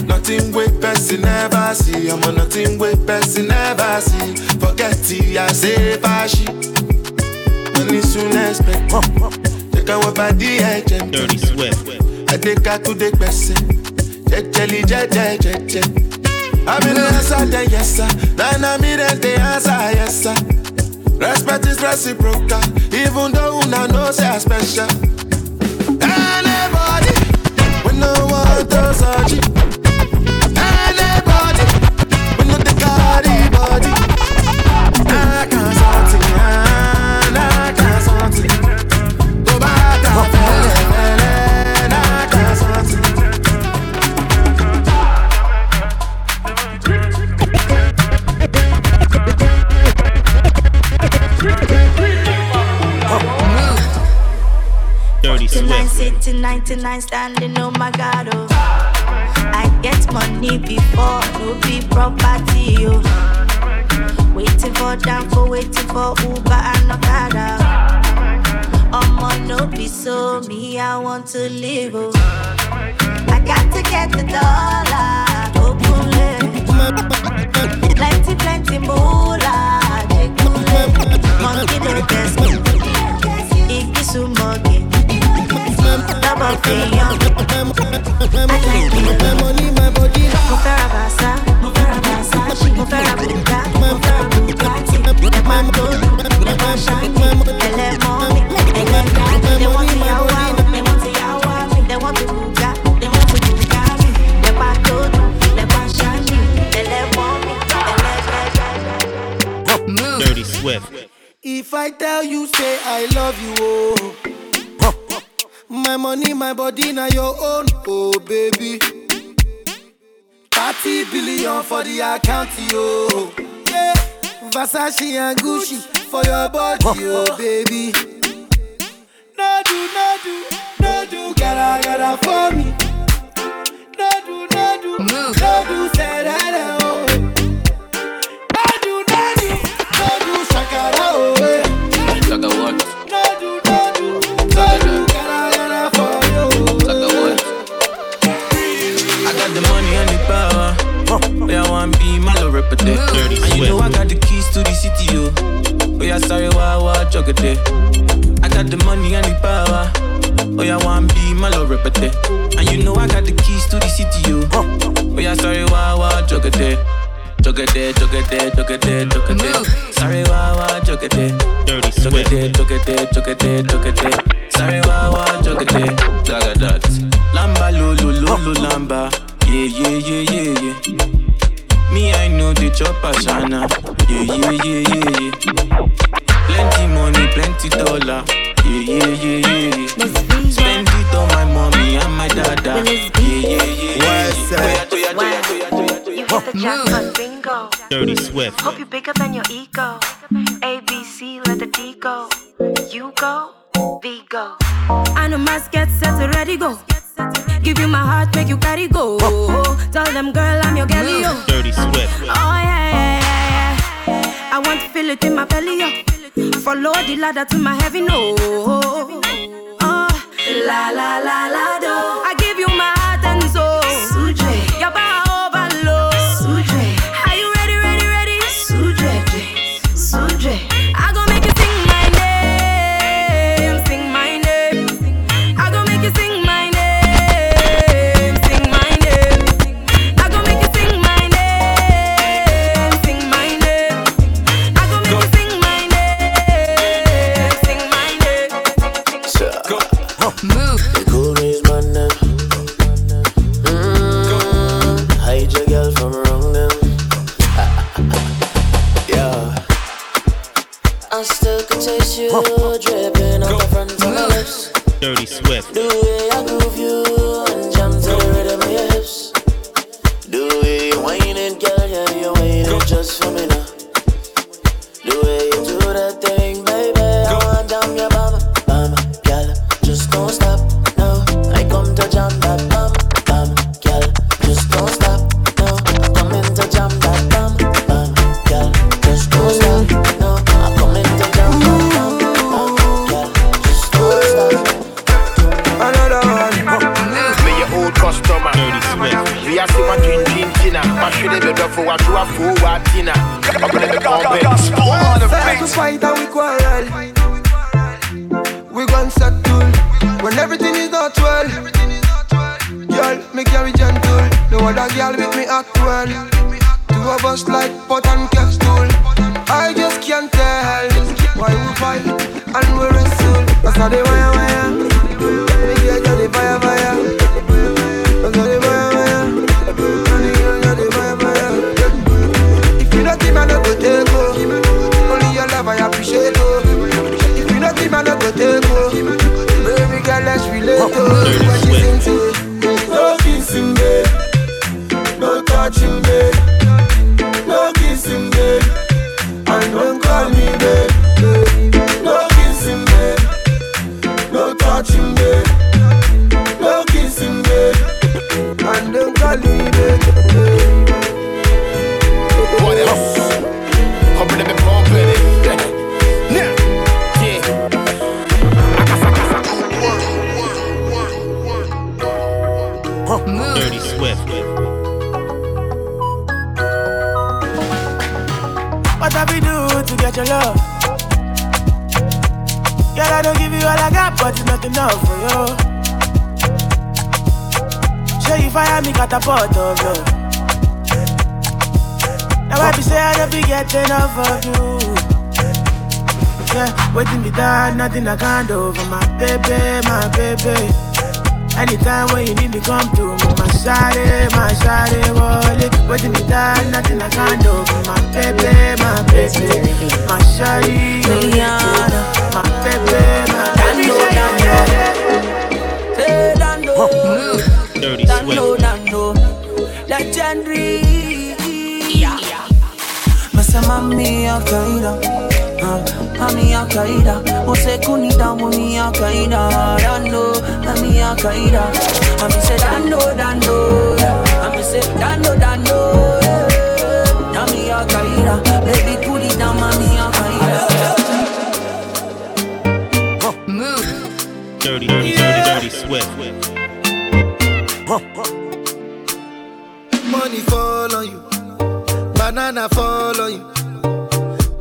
Nothing 0.09 0.47
wey 0.57 0.69
person 0.81 1.21
never 1.21 1.75
see 1.75 2.09
ọmọ 2.15 2.29
nothing 2.39 2.79
wey 2.81 2.95
person 3.09 3.47
never 3.49 4.01
see 4.09 4.29
forget 4.61 4.95
ti 5.07 5.19
a 5.37 5.47
ṣe 5.61 5.75
fàṣì. 6.03 6.45
Money 7.75 8.01
soon 8.11 8.33
expect 8.49 8.93
ṣe 9.73 9.81
káwọn 9.89 10.13
bàdí 10.19 10.51
ẹ̀jẹ̀ 10.75 11.03
mi. 11.11 11.21
Adékakúdé 12.33 13.09
pẹ̀sẹ̀ 13.21 13.61
jẹjẹli 14.31 14.81
jẹjẹ. 14.91 15.83
Abinrin 16.73 17.13
ẹsẹ̀ 17.21 17.43
dẹ̀ 17.53 17.65
yẹsà, 17.75 18.07
nana 18.39 18.71
mi 18.83 18.91
dẹ̀ 19.01 19.15
dẹ̀ 19.23 19.37
ẹsẹ̀ 19.53 19.79
yẹsà. 20.01 20.33
Respect 21.19 21.67
is 21.67 21.81
reciprocal, 21.83 22.61
even 22.93 23.33
though 23.33 23.61
una 23.61 23.89
know 23.89 24.11
say 24.11 24.27
I 24.27 24.39
special. 24.39 24.87
Anybody, 26.03 27.15
we 27.85 27.93
no 27.99 28.13
want 28.31 28.69
to 28.71 28.95
search. 28.95 29.33
Anybody, 30.57 31.65
we 32.39 32.45
no 32.45 32.57
the 32.59 32.75
body. 32.81 33.93
I 35.09 35.47
can't 35.51 35.75
sort 35.79 36.66
99 56.07 56.41
99 56.41 57.01
standing, 57.01 57.59
oh 57.59 57.73
my 57.73 57.91
god, 57.91 58.29
oh. 58.33 58.47
I 58.51 59.67
get 59.83 60.07
money 60.13 60.57
before, 60.57 61.21
no 61.41 61.59
be 61.63 61.85
property, 61.89 62.77
oh. 62.87 63.03
Waiting 64.33 64.73
for 64.75 64.97
for 65.31 65.49
waiting 65.51 65.89
for 65.89 66.15
Uber 66.23 66.53
and 66.53 66.93
Okada. 66.93 67.59
I'ma 68.93 69.37
no 69.47 69.67
be 69.67 69.89
so 69.89 70.41
me, 70.43 70.79
I 70.79 70.97
want 70.97 71.27
to 71.29 71.51
live, 71.51 71.97
oh. 71.97 72.13
I 73.27 73.43
got 73.45 73.67
to 73.75 73.83
get 73.91 74.13
the 74.13 74.23
dollar, 74.31 75.67
open 75.67 76.07
Plenty, 77.97 78.35
plenty 78.37 78.79
moolah, 78.79 80.07
jekule. 80.11 80.87
Monkey 81.43 81.79
no 81.81 82.07
best, 82.07 82.39
Iggy 83.69 84.03
sumogi. 84.05 84.66
Dirty 110.19 110.45
Swift. 110.45 111.09
If 111.43 111.73
I 111.73 111.91
tell 111.91 112.23
you, 112.23 112.47
say 112.49 112.79
I 112.85 113.07
love 113.15 113.41
you, 113.41 113.55
oh. 113.61 114.36
My 115.97 116.03
money, 116.15 116.35
my 116.35 116.53
body, 116.53 116.93
now 116.93 117.07
your 117.07 117.35
own, 117.41 117.65
oh 117.87 118.13
baby. 118.19 118.79
30 120.51 121.05
billion 121.11 121.63
for 121.63 121.83
the 121.85 122.01
account, 122.01 122.51
yo. 122.71 123.33
Yeah. 123.71 123.95
Versace 124.51 125.01
and 125.15 125.39
Gucci 125.39 125.81
for 126.11 126.23
your 126.25 126.51
body, 126.51 126.85
oh 127.07 127.35
baby. 127.39 127.93
No 129.39 129.63
do, 129.65 129.89
no 129.95 130.17
do, 130.23 130.45
no 130.81 131.07
do, 131.09 131.35
gotta, 131.35 131.83
gotta 131.83 132.19
for 132.23 132.51
me. 132.55 132.65
No 133.97 134.11
do, 134.27 134.47
no 134.55 134.79
do, 134.83 134.99
no 134.99 135.33
do, 135.67 135.89
say 135.95 136.25
that, 136.25 136.79
oh. 136.83 137.07
No 138.53 138.65
do, 138.83 139.03
no 139.09 139.35
do, 139.41 139.49
no 139.97 140.09
do, 140.27 140.45
shakara, 140.45 141.09
oh. 141.17 141.41
eh. 141.41 142.29
Like 142.29 142.45
a 142.45 142.49
what? 142.61 142.96
Oh, 151.23 151.49
yeah, 151.49 151.69
want 151.71 151.99
be 151.99 152.19
my 152.19 152.35
there. 152.35 152.97
Dirty 152.97 153.37
And 153.43 153.57
you 153.57 153.69
know 153.69 153.79
I 153.79 153.89
got 153.91 154.09
the 154.09 154.17
keys 154.17 154.49
to 154.51 154.63
the 154.63 154.73
city, 154.75 155.15
yo. 155.15 155.33
Oh, 156.01 156.05
yeah, 156.05 156.19
sorry, 156.19 156.49
why, 156.49 156.77
why, 156.77 157.05
juggle 157.11 157.33
there. 157.35 157.57
I 158.43 158.49
got 158.49 158.67
the 158.67 158.77
money 158.85 159.15
and 159.15 159.25
the 159.25 159.35
power. 159.41 159.91
Oh, 160.59 160.63
yeah, 160.63 160.77
want 160.85 161.13
be 161.15 161.35
my 161.35 161.49
rapper 161.49 161.91
there. 161.91 162.13
And 162.59 162.71
you 162.71 162.83
know 162.83 162.95
I 162.95 163.07
got 163.07 163.25
the 163.25 163.33
keys 163.33 163.67
to 163.67 163.79
the 163.79 163.89
city, 163.89 164.29
yo. 164.29 164.45
Oh, 164.53 165.19
yeah, 165.19 165.35
sorry, 165.35 165.65
why, 165.65 165.95
why, 165.95 166.23
juggle 166.27 166.51
there. 166.51 166.77
Juggle 167.41 167.67
there, 167.73 167.93
juggle 167.93 168.23
there, 168.29 168.51
juggle 168.51 168.79
there, 168.79 169.05
juggle 169.07 169.35
there. 169.37 169.65
Sorry, 169.93 170.23
why, 170.25 170.53
why, 170.57 170.81
juggle 170.81 171.09
there. 171.09 171.39
Dirty 171.65 171.91
Swift. 171.93 172.31
there, 172.31 172.49
juggle 172.51 172.79
there, 172.85 173.07
juggle 173.07 173.35
there, 173.35 173.63
juggle 173.63 173.93
there. 173.93 174.51
Sorry, 174.51 174.81
why, 174.81 175.09
why, 175.09 175.43
juggle 175.43 175.65
there. 175.65 175.97
Juggle 176.25 176.55
that. 176.61 176.83
Lamba, 177.33 177.73
lo, 177.73 177.93
lo, 177.93 178.55
lamba. 178.55 179.26
Yeah, 179.47 179.65
yeah, 179.65 179.97
yeah, 180.09 180.23
yeah, 180.33 180.53
yeah. 180.63 181.93
Me, 181.93 182.13
I 182.13 182.29
know 182.29 182.53
the 182.53 182.69
chopper, 182.71 183.13
Shana. 183.23 183.69
Yeah, 184.11 184.23
yeah, 184.23 184.51
yeah, 184.65 184.83
yeah, 184.91 185.11
yeah. 185.21 185.35
Plenty 186.47 186.85
money, 186.95 187.25
plenty 187.33 187.69
dollar. 187.69 188.25
Yeah, 188.65 188.81
yeah, 188.81 189.07
yeah, 189.07 189.39
yeah, 189.47 189.77
yeah. 189.77 190.51
Spend 190.51 190.89
it 190.89 191.15
on 191.15 191.29
my 191.29 191.45
mommy 191.45 191.97
and 191.97 192.13
my 192.17 192.29
dada. 192.29 192.83
Yeah, 192.85 192.99
yeah, 193.21 193.55
yeah, 193.55 193.65
yeah. 193.65 194.05
What's 194.05 194.51
yeah. 194.51 194.85
toya, 194.91 196.17
You 196.17 196.27
get 196.27 196.43
the 196.45 196.59
jackpot 196.59 197.17
bingo. 197.17 197.71
Dirty 197.89 198.17
Swift. 198.17 198.61
Hope 198.61 198.79
you 198.79 198.87
bigger 198.87 199.13
than 199.15 199.33
your 199.33 199.45
ego. 199.51 199.99
A 200.63 200.81
B 200.87 201.05
C, 201.05 201.41
let 201.47 201.59
the 201.61 201.67
D 201.67 201.95
go. 201.95 202.29
You 202.91 203.13
go, 203.17 203.53
V 204.03 204.23
go. 204.29 204.57
I 204.91 205.29
know 205.29 205.39
must 205.39 205.71
get 205.71 205.89
set 205.91 206.19
to 206.21 206.29
ready 206.37 206.57
go. 206.57 206.79
Give 207.63 207.79
you 207.79 207.89
my 207.89 207.99
heart, 207.99 208.35
make 208.35 208.49
you 208.49 208.57
carry 208.59 208.89
go. 208.89 209.19
Tell 209.93 210.05
them, 210.13 210.33
girl, 210.33 210.61
I'm 210.63 210.77
your 210.77 210.87
girlie, 210.87 211.23
yo. 211.23 211.33
Dirty 211.47 211.73
Swift. 211.73 212.21
Oh 212.23 212.27
yeah, 212.27 212.91
yeah, 212.93 213.21
yeah, 213.21 214.09
yeah. 214.09 214.51
I 214.53 214.59
want 214.65 214.81
to 214.81 214.89
feel 214.91 215.11
it 215.11 215.25
in 215.25 215.35
my 215.35 215.45
belly, 215.47 215.79
yo. 215.81 215.89
Follow 216.61 216.93
the 217.07 217.17
ladder 217.17 217.45
to 217.47 217.59
my 217.59 217.75
heaven, 217.83 218.07
no. 218.07 218.35
Oh, 218.39 219.21
uh, 219.81 220.09
la 220.67 220.91
la 220.91 221.19
la 221.19 221.47
la 221.49 221.79
do. 221.81 221.95
I 222.31 222.35
cause 323.77 323.91
they 323.91 324.03
want 324.03 324.46
nothing 397.87 398.09
I 398.09 398.17
can't 398.17 398.49
do 398.49 398.73
for 398.73 398.87
my 398.87 399.07
baby, 399.17 399.59
my 399.87 400.09
baby. 400.19 400.59
Anytime 401.57 402.09
when 402.13 402.27
you 402.27 402.35
need 402.35 402.53
me, 402.53 402.61
come 402.61 402.91
to 402.97 403.15
me, 403.15 403.31
my 403.39 403.47
shawty, 403.63 404.27
my 404.35 404.51
shawty, 404.59 405.01
wallet. 405.15 405.71
Waiting 405.89 406.11
me 406.11 406.19
down, 406.29 406.73
nothing 406.73 407.01
I 407.01 407.09
can't 407.09 407.41
do 407.41 407.53
for 407.71 407.83
my 407.87 407.95
baby, 408.11 408.51
my 408.83 409.03
baby, 409.15 409.87
my 410.11 410.19
shawty, 410.35 411.01
Rihanna, 411.07 412.03
my 412.35 412.43
baby, 412.65 412.99
my 413.33 413.47
Hey, 415.97 416.35
Dando. 416.37 416.89
Dirty 417.81 418.05
Dando, 418.05 418.57
Swift. 418.57 418.63
Dando. 418.63 419.15
Legendary. 419.87 420.83
Yeah. 422.03 422.19
Masa 423.33 423.63
mami 423.63 424.25
ya 424.25 425.16
kaida. 425.67 426.19
Mami 426.19 426.51
ya 426.51 426.65
kaida. 426.67 427.15
Ose 427.47 427.79
kunida 427.79 428.35
mami 428.35 428.75
ya 428.75 428.91
kaida. 428.91 429.49
Dando, 429.83 430.33
mami 430.65 430.97
ya 430.97 431.15
kaida. 431.17 431.63
Mami 432.21 432.41
say 432.43 432.57
dando, 432.59 432.99
dando. 433.17 433.97
yeah. 433.99 434.25
Mami 434.43 434.63
say 434.63 434.81
dando, 435.01 435.35
dando. 435.37 435.79
yeah. 436.23 437.35
Mami 437.35 437.69
ya 437.69 437.85
kaida. 437.85 438.35
Baby 438.65 438.95
kunida 439.07 439.53
mami 439.55 439.89
ya 439.97 440.07
kaida. 440.11 440.61
Dirty, 444.59 444.87
dirty, 444.89 445.13
dirty, 445.13 445.43
dirty 445.47 445.71
Swift. 445.71 446.11
Money 450.11 450.41
fall 450.41 450.95
on 450.97 451.07
you, 451.07 451.23
banana 452.15 452.69
fall 452.71 453.21
on 453.21 453.33
you, 453.33 453.43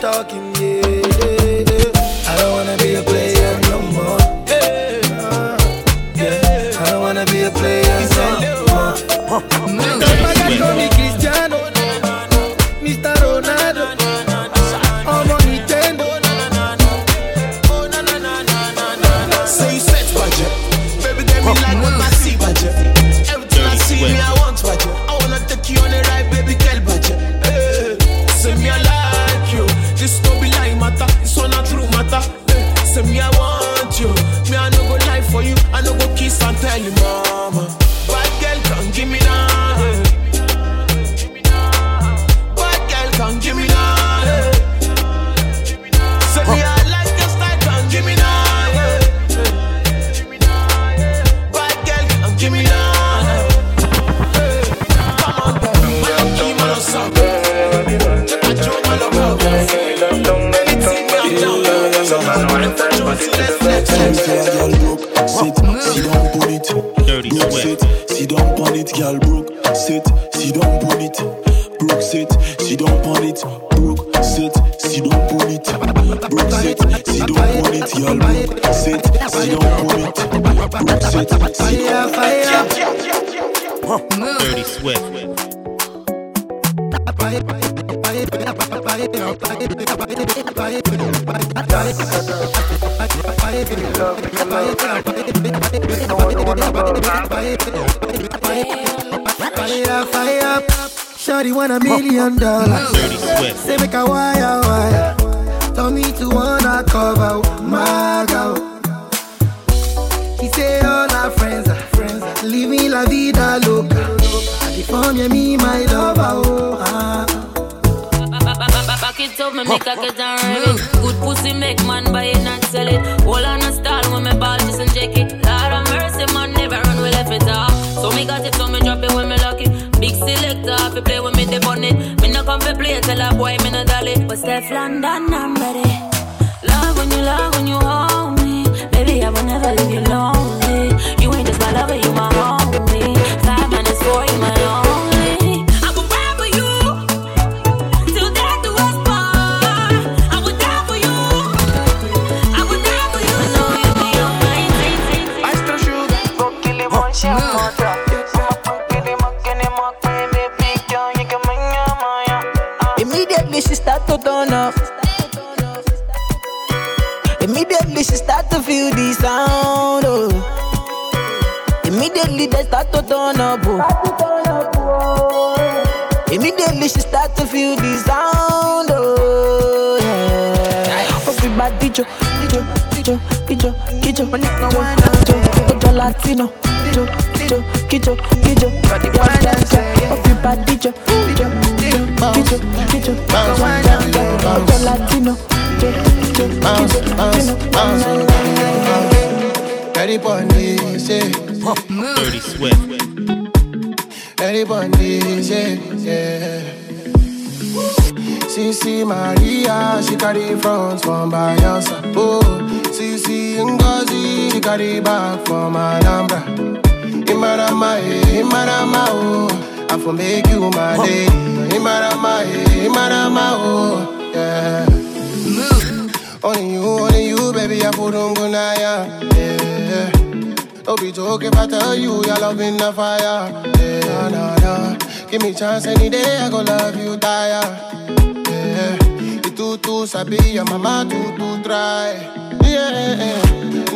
Talking? 0.00 0.59
It's 63.22 63.56
flex. 63.58 63.90
Sit, 64.24 64.49
million 102.20 102.38
dollars. 102.38 102.79
Immediately 167.50 168.04
she 168.04 168.14
start 168.14 168.48
to 168.52 168.62
feel 168.62 168.90
the 168.94 169.12
sound. 169.14 170.04
Oh. 170.06 170.30
Immediately 171.84 172.46
they 172.46 172.62
start 172.62 172.92
to 172.92 173.02
turn 173.02 173.40
up. 173.40 173.58
Oh. 173.66 173.82
Immediately 176.30 176.86
she 176.86 177.00
start 177.00 177.34
to 177.34 177.46
feel 177.46 177.74
the 177.74 177.96
sound. 178.06 178.90
Oh, 178.92 179.98
yeah. 180.00 181.28
Everybody 181.28 181.90
jo, 181.90 182.04
jo, 182.52 182.62
jo, 183.02 183.18
kijo, 183.48 183.74
kijo, 184.00 184.26
kijo, 184.30 185.92
Latino, 185.92 186.46
kijo, 186.84 187.04
kijo, 187.34 187.58
kijo, 187.90 188.14
kijo. 188.46 188.68
Everybody 190.14 190.76
jo, 190.78 190.90
jo, 191.34 191.34
jo, 191.34 191.46
kijo, 192.30 192.56
kijo, 192.90 193.12
Latino, 194.84 195.34
jo, 195.80 195.88
jo, 196.36 196.48
Bounce, 196.60 197.00
kijo, 197.00 197.16
bounce, 197.16 197.52
bounce. 197.72 198.04
kijo. 198.04 198.26
Ready 199.96 200.18
for 200.18 200.40
this, 200.48 201.08
yeah. 201.08 201.28
Dirty 201.88 202.40
Swift. 202.40 202.90
Ready 204.40 204.64
for 204.64 204.88
this, 204.88 205.50
yeah. 205.50 206.62
CC 208.48 209.04
Maria, 209.06 210.02
she 210.02 210.16
carry 210.16 210.56
front 210.60 211.02
from 211.02 211.30
Bayelsa. 211.30 212.02
Oh, 212.16 212.40
CC 212.90 213.56
Ngozi, 213.58 214.50
she 214.52 214.60
carry 214.60 215.00
back 215.00 215.46
from 215.46 215.74
Anambra. 215.74 216.40
Imarama, 217.26 217.98
eh, 218.00 218.40
Imarama, 218.42 219.04
oh, 219.10 219.86
I 219.90 219.98
for 219.98 220.12
make 220.12 220.46
you 220.48 220.70
my 220.70 220.96
day. 221.06 221.26
Imarama, 221.76 222.42
eh, 222.42 222.86
Imarama, 222.88 223.52
oh, 223.60 224.32
yeah. 224.34 224.86
Only 226.42 226.72
you, 226.72 226.82
only 226.82 227.28
you, 227.28 227.52
baby, 227.52 227.84
I 227.84 227.90
put 227.90 228.14
on 228.14 228.32
good 228.34 228.50
yeah. 228.52 230.10
Don't 230.84 230.98
be 230.98 231.12
joking 231.12 231.48
if 231.48 231.54
I 231.58 231.66
tell 231.66 231.94
you 231.94 232.24
your 232.24 232.36
love 232.36 232.58
in 232.60 232.78
the 232.78 232.92
fire. 232.92 233.50
Yeah, 233.78 234.28
nah, 234.30 234.56
nah. 234.56 234.96
Give 235.30 235.42
me 235.42 235.52
chance 235.52 235.86
any 235.86 236.08
day, 236.08 236.38
I 236.38 236.48
go 236.48 236.62
love 236.62 236.96
you, 236.96 237.18
die. 237.18 237.60
Yeah, 238.48 238.96
you 239.44 239.50
too, 239.54 239.76
too 239.78 240.06
sabi, 240.06 240.38
your 240.50 240.64
mama 240.64 241.06
too, 241.10 241.36
too 241.36 241.62
try. 241.62 242.14
Yeah, 242.64 243.42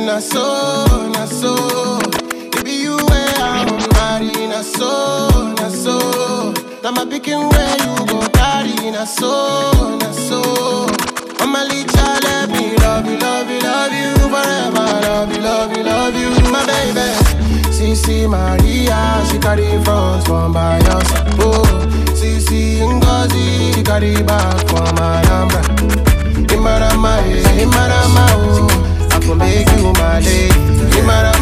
na 0.05 0.19
so, 0.19 1.09
na 1.15 1.25
so. 1.25 1.99
It 2.31 2.63
be 2.65 2.83
you 2.83 2.97
where 2.97 3.35
I'm 3.37 3.69
married, 3.95 4.51
na 4.51 4.61
so, 4.61 5.55
na 5.55 5.69
so. 5.71 6.53
Now 6.83 6.91
my 6.91 7.07
picking 7.07 7.49
where 7.49 7.77
you 7.81 8.07
go 8.07 8.29
carry, 8.35 8.91
na 8.91 9.05
so, 9.07 9.97
na 9.97 10.13
so. 10.13 10.94
Mama 11.45 11.69
Licha, 11.69 12.23
let 12.25 12.49
me 12.49 12.75
love 12.79 13.07
you, 13.07 13.19
love 13.19 13.51
you, 13.51 13.59
love 13.61 13.93
you 13.93 14.15
forever. 14.33 14.87
Love 15.05 15.31
you, 15.31 15.43
love 15.43 15.77
you, 15.77 15.83
love 15.85 16.15
you, 16.17 16.31
my 16.51 16.65
baby. 16.65 17.05
CC 17.69 18.27
Maria, 18.29 19.23
she 19.31 19.39
carry 19.39 19.69
front 19.85 20.25
from 20.27 20.55
Bayelsa. 20.55 21.37
Oh, 21.41 21.63
CC 22.17 22.81
Ngozi, 22.81 23.75
she 23.75 23.83
carry 23.83 24.23
back 24.23 24.57
from 24.69 24.97
Anambra. 24.97 25.61
Imarama, 26.49 27.19
eh, 27.29 27.63
Imarama, 27.65 28.25
oh, 28.41 29.09
I 29.13 29.19
can 29.21 29.37
make 29.37 29.69
you 29.77 29.93
my 30.01 30.21
day. 30.25 30.49
Imarama, 30.97 31.34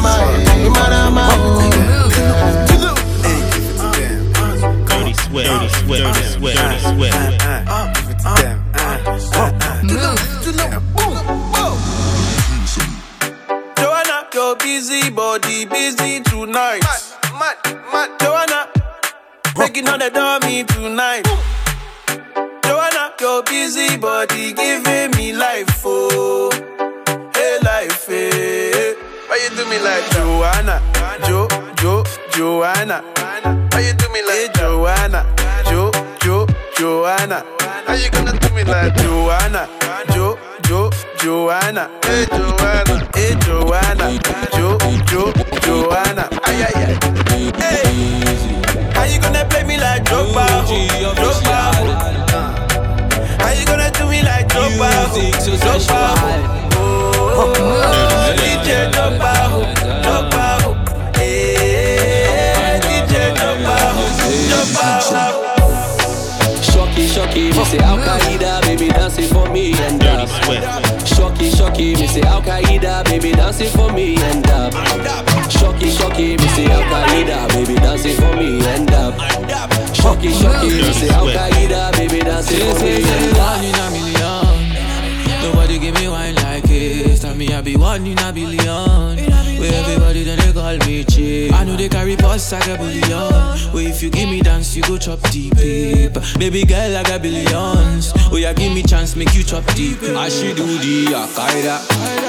boss 92.52 92.68
like 92.68 92.80
a 92.80 93.71
Where 93.72 93.88
if 93.88 94.02
you 94.02 94.10
give 94.10 94.28
me 94.28 94.40
dance, 94.42 94.76
you 94.76 94.82
go 94.82 94.98
chop 94.98 95.20
deep. 95.30 95.54
deep. 95.56 96.12
Baby 96.38 96.64
girl, 96.64 96.96
I 96.96 97.02
got 97.02 97.22
billions. 97.22 98.12
Oh 98.30 98.36
yeah, 98.36 98.52
give 98.52 98.72
me 98.72 98.82
chance, 98.82 99.16
make 99.16 99.34
you 99.34 99.42
chop 99.42 99.64
deep. 99.74 100.02
I 100.02 100.28
she 100.28 100.52
do 100.54 100.66
the 100.66 101.06
Akaida. 101.16 101.80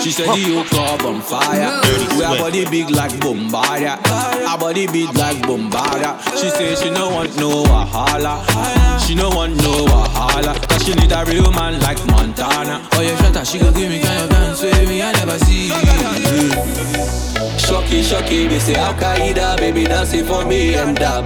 She 0.02 0.12
said 0.12 0.28
the 0.28 0.54
whole 0.54 0.64
club 0.66 1.02
on 1.02 1.22
fire. 1.22 1.82
We 2.18 2.24
her 2.24 2.38
body 2.38 2.66
big 2.70 2.90
like 2.92 3.12
Bombardia. 3.20 4.00
Her 4.08 4.58
body 4.58 4.88
big 4.88 5.14
like 5.18 5.38
Bombardia. 5.44 6.20
She 6.40 6.50
say 6.50 6.76
she 6.76 6.90
no 6.90 7.10
want 7.10 7.36
no 7.38 7.64
wahala. 7.64 8.40
She 9.06 9.14
no 9.16 9.30
want 9.30 9.56
no 9.58 9.86
wahala. 9.86 10.56
Cause 10.70 10.86
she 10.86 10.94
need 10.96 11.12
a 11.12 11.26
real 11.26 11.52
man 11.52 11.80
like 11.82 12.04
Montana. 12.08 12.88
Oh 12.94 13.02
yeah, 13.02 13.18
shut 13.22 13.36
up, 13.36 13.46
she 13.46 13.60
go 13.60 13.72
give 13.74 13.90
me 13.90 14.00
kind 14.02 14.24
of 14.24 14.30
dance 14.30 14.62
with 14.62 14.88
me, 14.88 15.02
I 15.02 15.12
never 15.12 15.38
see. 15.40 15.70
Shocky, 17.58 18.04
shocky, 18.04 18.48
me 18.48 18.60
say 18.60 18.76
Al 18.76 18.94
Qaeda, 18.94 19.58
baby 19.58 19.86
dancing 19.86 20.26
for 20.26 20.46
me 20.46 20.76
and 20.76 21.00
up. 21.02 21.26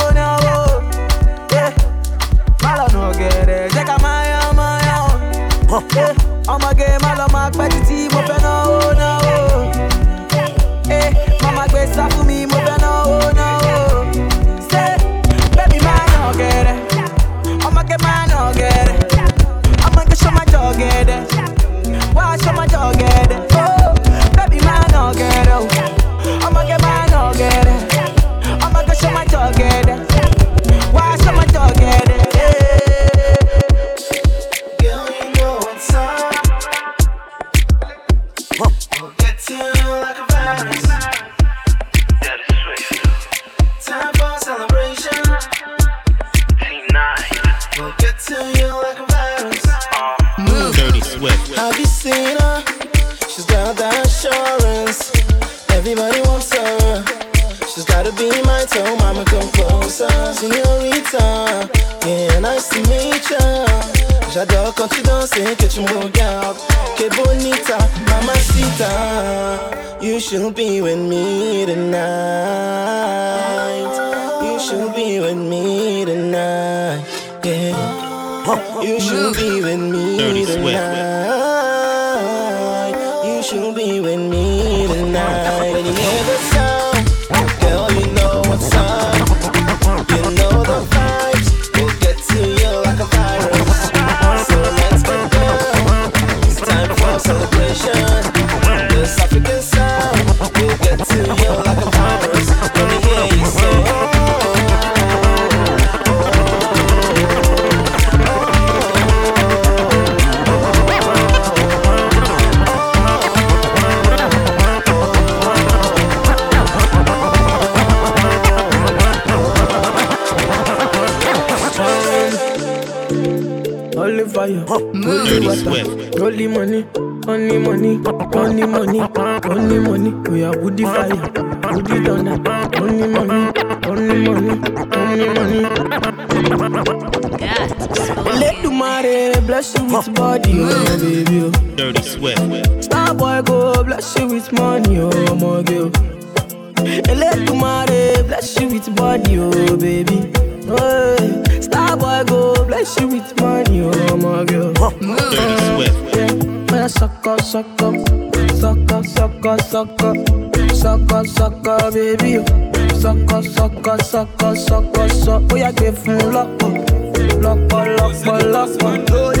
Yeah, 5.71 6.13
I'm 6.49 6.61
a 6.63 6.75
game, 6.75 6.99
I'm 7.01 7.33
a 7.33 7.49
fight 7.55 7.71
the 7.71 7.79
team 7.87 8.11
up 8.11 8.29
and 8.29 8.43
oh, 8.43 8.91
no. 8.91 9.19
Oh. 9.23 9.71
Hey, 10.83 11.13
mama, 11.41 11.65
grace 11.69 11.95
up 11.95 12.11
for 12.11 12.25
me, 12.25 12.45
move 12.45 12.55
and 12.55 12.83
oh, 12.83 13.31
no. 13.33 13.59
Oh. 13.63 14.11
Say, 14.67 14.97
baby, 15.55 15.81
man, 15.81 16.09
I'll 16.19 16.33
get 16.33 16.67
it. 16.67 17.63
I'm 17.63 17.77
a 17.77 17.83
game, 17.85 17.97
man, 18.01 18.31
I'll 18.31 18.53
get 18.53 18.89
it. 18.89 19.15
I'm 19.79 19.97
a 19.97 20.13
show 20.13 20.31
my 20.31 20.43
dog, 20.43 20.77
get 20.77 21.07
it. 21.07 21.33
Why 22.13 22.35
show 22.35 22.51
my 22.51 22.67
dog, 22.67 22.99
get 22.99 23.31
it? 23.31 23.49
Oh, 23.53 23.95
baby, 24.35 24.59
man, 24.65 24.93
I'll 24.93 25.13
get 25.13 25.47
it. 25.47 25.80
lies. 40.45 41.10
she'll 70.31 70.49
be 70.49 70.79
with 70.79 70.97
me. 71.09 71.30
with 140.07 140.15
body, 140.15 140.53
oh 140.57 140.99
baby. 140.99 141.41
Oh. 141.41 141.75
Dirty 141.75 142.01
Swift. 142.01 142.83
Star 142.83 143.13
boy 143.13 143.41
go 143.43 143.83
bless 143.83 144.17
you 144.17 144.27
with 144.27 144.51
money, 144.53 144.99
oh 144.99 145.35
my 145.35 145.61
girl. 145.63 145.89
Eletumare 147.11 148.25
bless 148.27 148.59
you 148.59 148.67
with 148.69 148.95
body, 148.95 149.37
oh 149.39 149.77
baby. 149.77 150.31
Oh, 150.67 151.61
star 151.61 151.97
boy 151.97 152.23
go 152.27 152.65
bless 152.65 152.99
you 152.99 153.07
with 153.07 153.39
money, 153.39 153.81
oh 153.81 154.17
my 154.17 154.43
girl. 154.45 154.73
Dirty 154.73 155.65
Swift. 155.75 156.15
Yeah. 156.15 156.33
When 156.71 156.83
I 156.83 156.87
suck 156.87 157.27
up, 157.27 157.41
suck 157.41 157.65
up, 157.81 157.95
suck 158.55 158.91
up, 158.91 159.05
suck 159.05 159.45
up, 159.45 159.61
suck 159.61 160.01
up 160.03 160.51
sucker, 160.81 161.25
sucker, 161.25 161.91
baby. 161.91 162.43
Sucker, 162.99 163.41
sucker, 163.43 163.97
sucker, 164.03 164.55
sucker, 164.55 165.09
sucker. 165.09 165.47
Oh, 165.51 165.55
yeah, 165.55 165.71
give 165.71 165.97
him 166.03 166.31
lock 166.33 166.63
up. 166.63 166.73
Lock 167.43 167.73
up, 167.73 167.87
lock 167.99 168.27
up, 168.27 168.43
lock 168.55 168.81
up. 168.81 169.40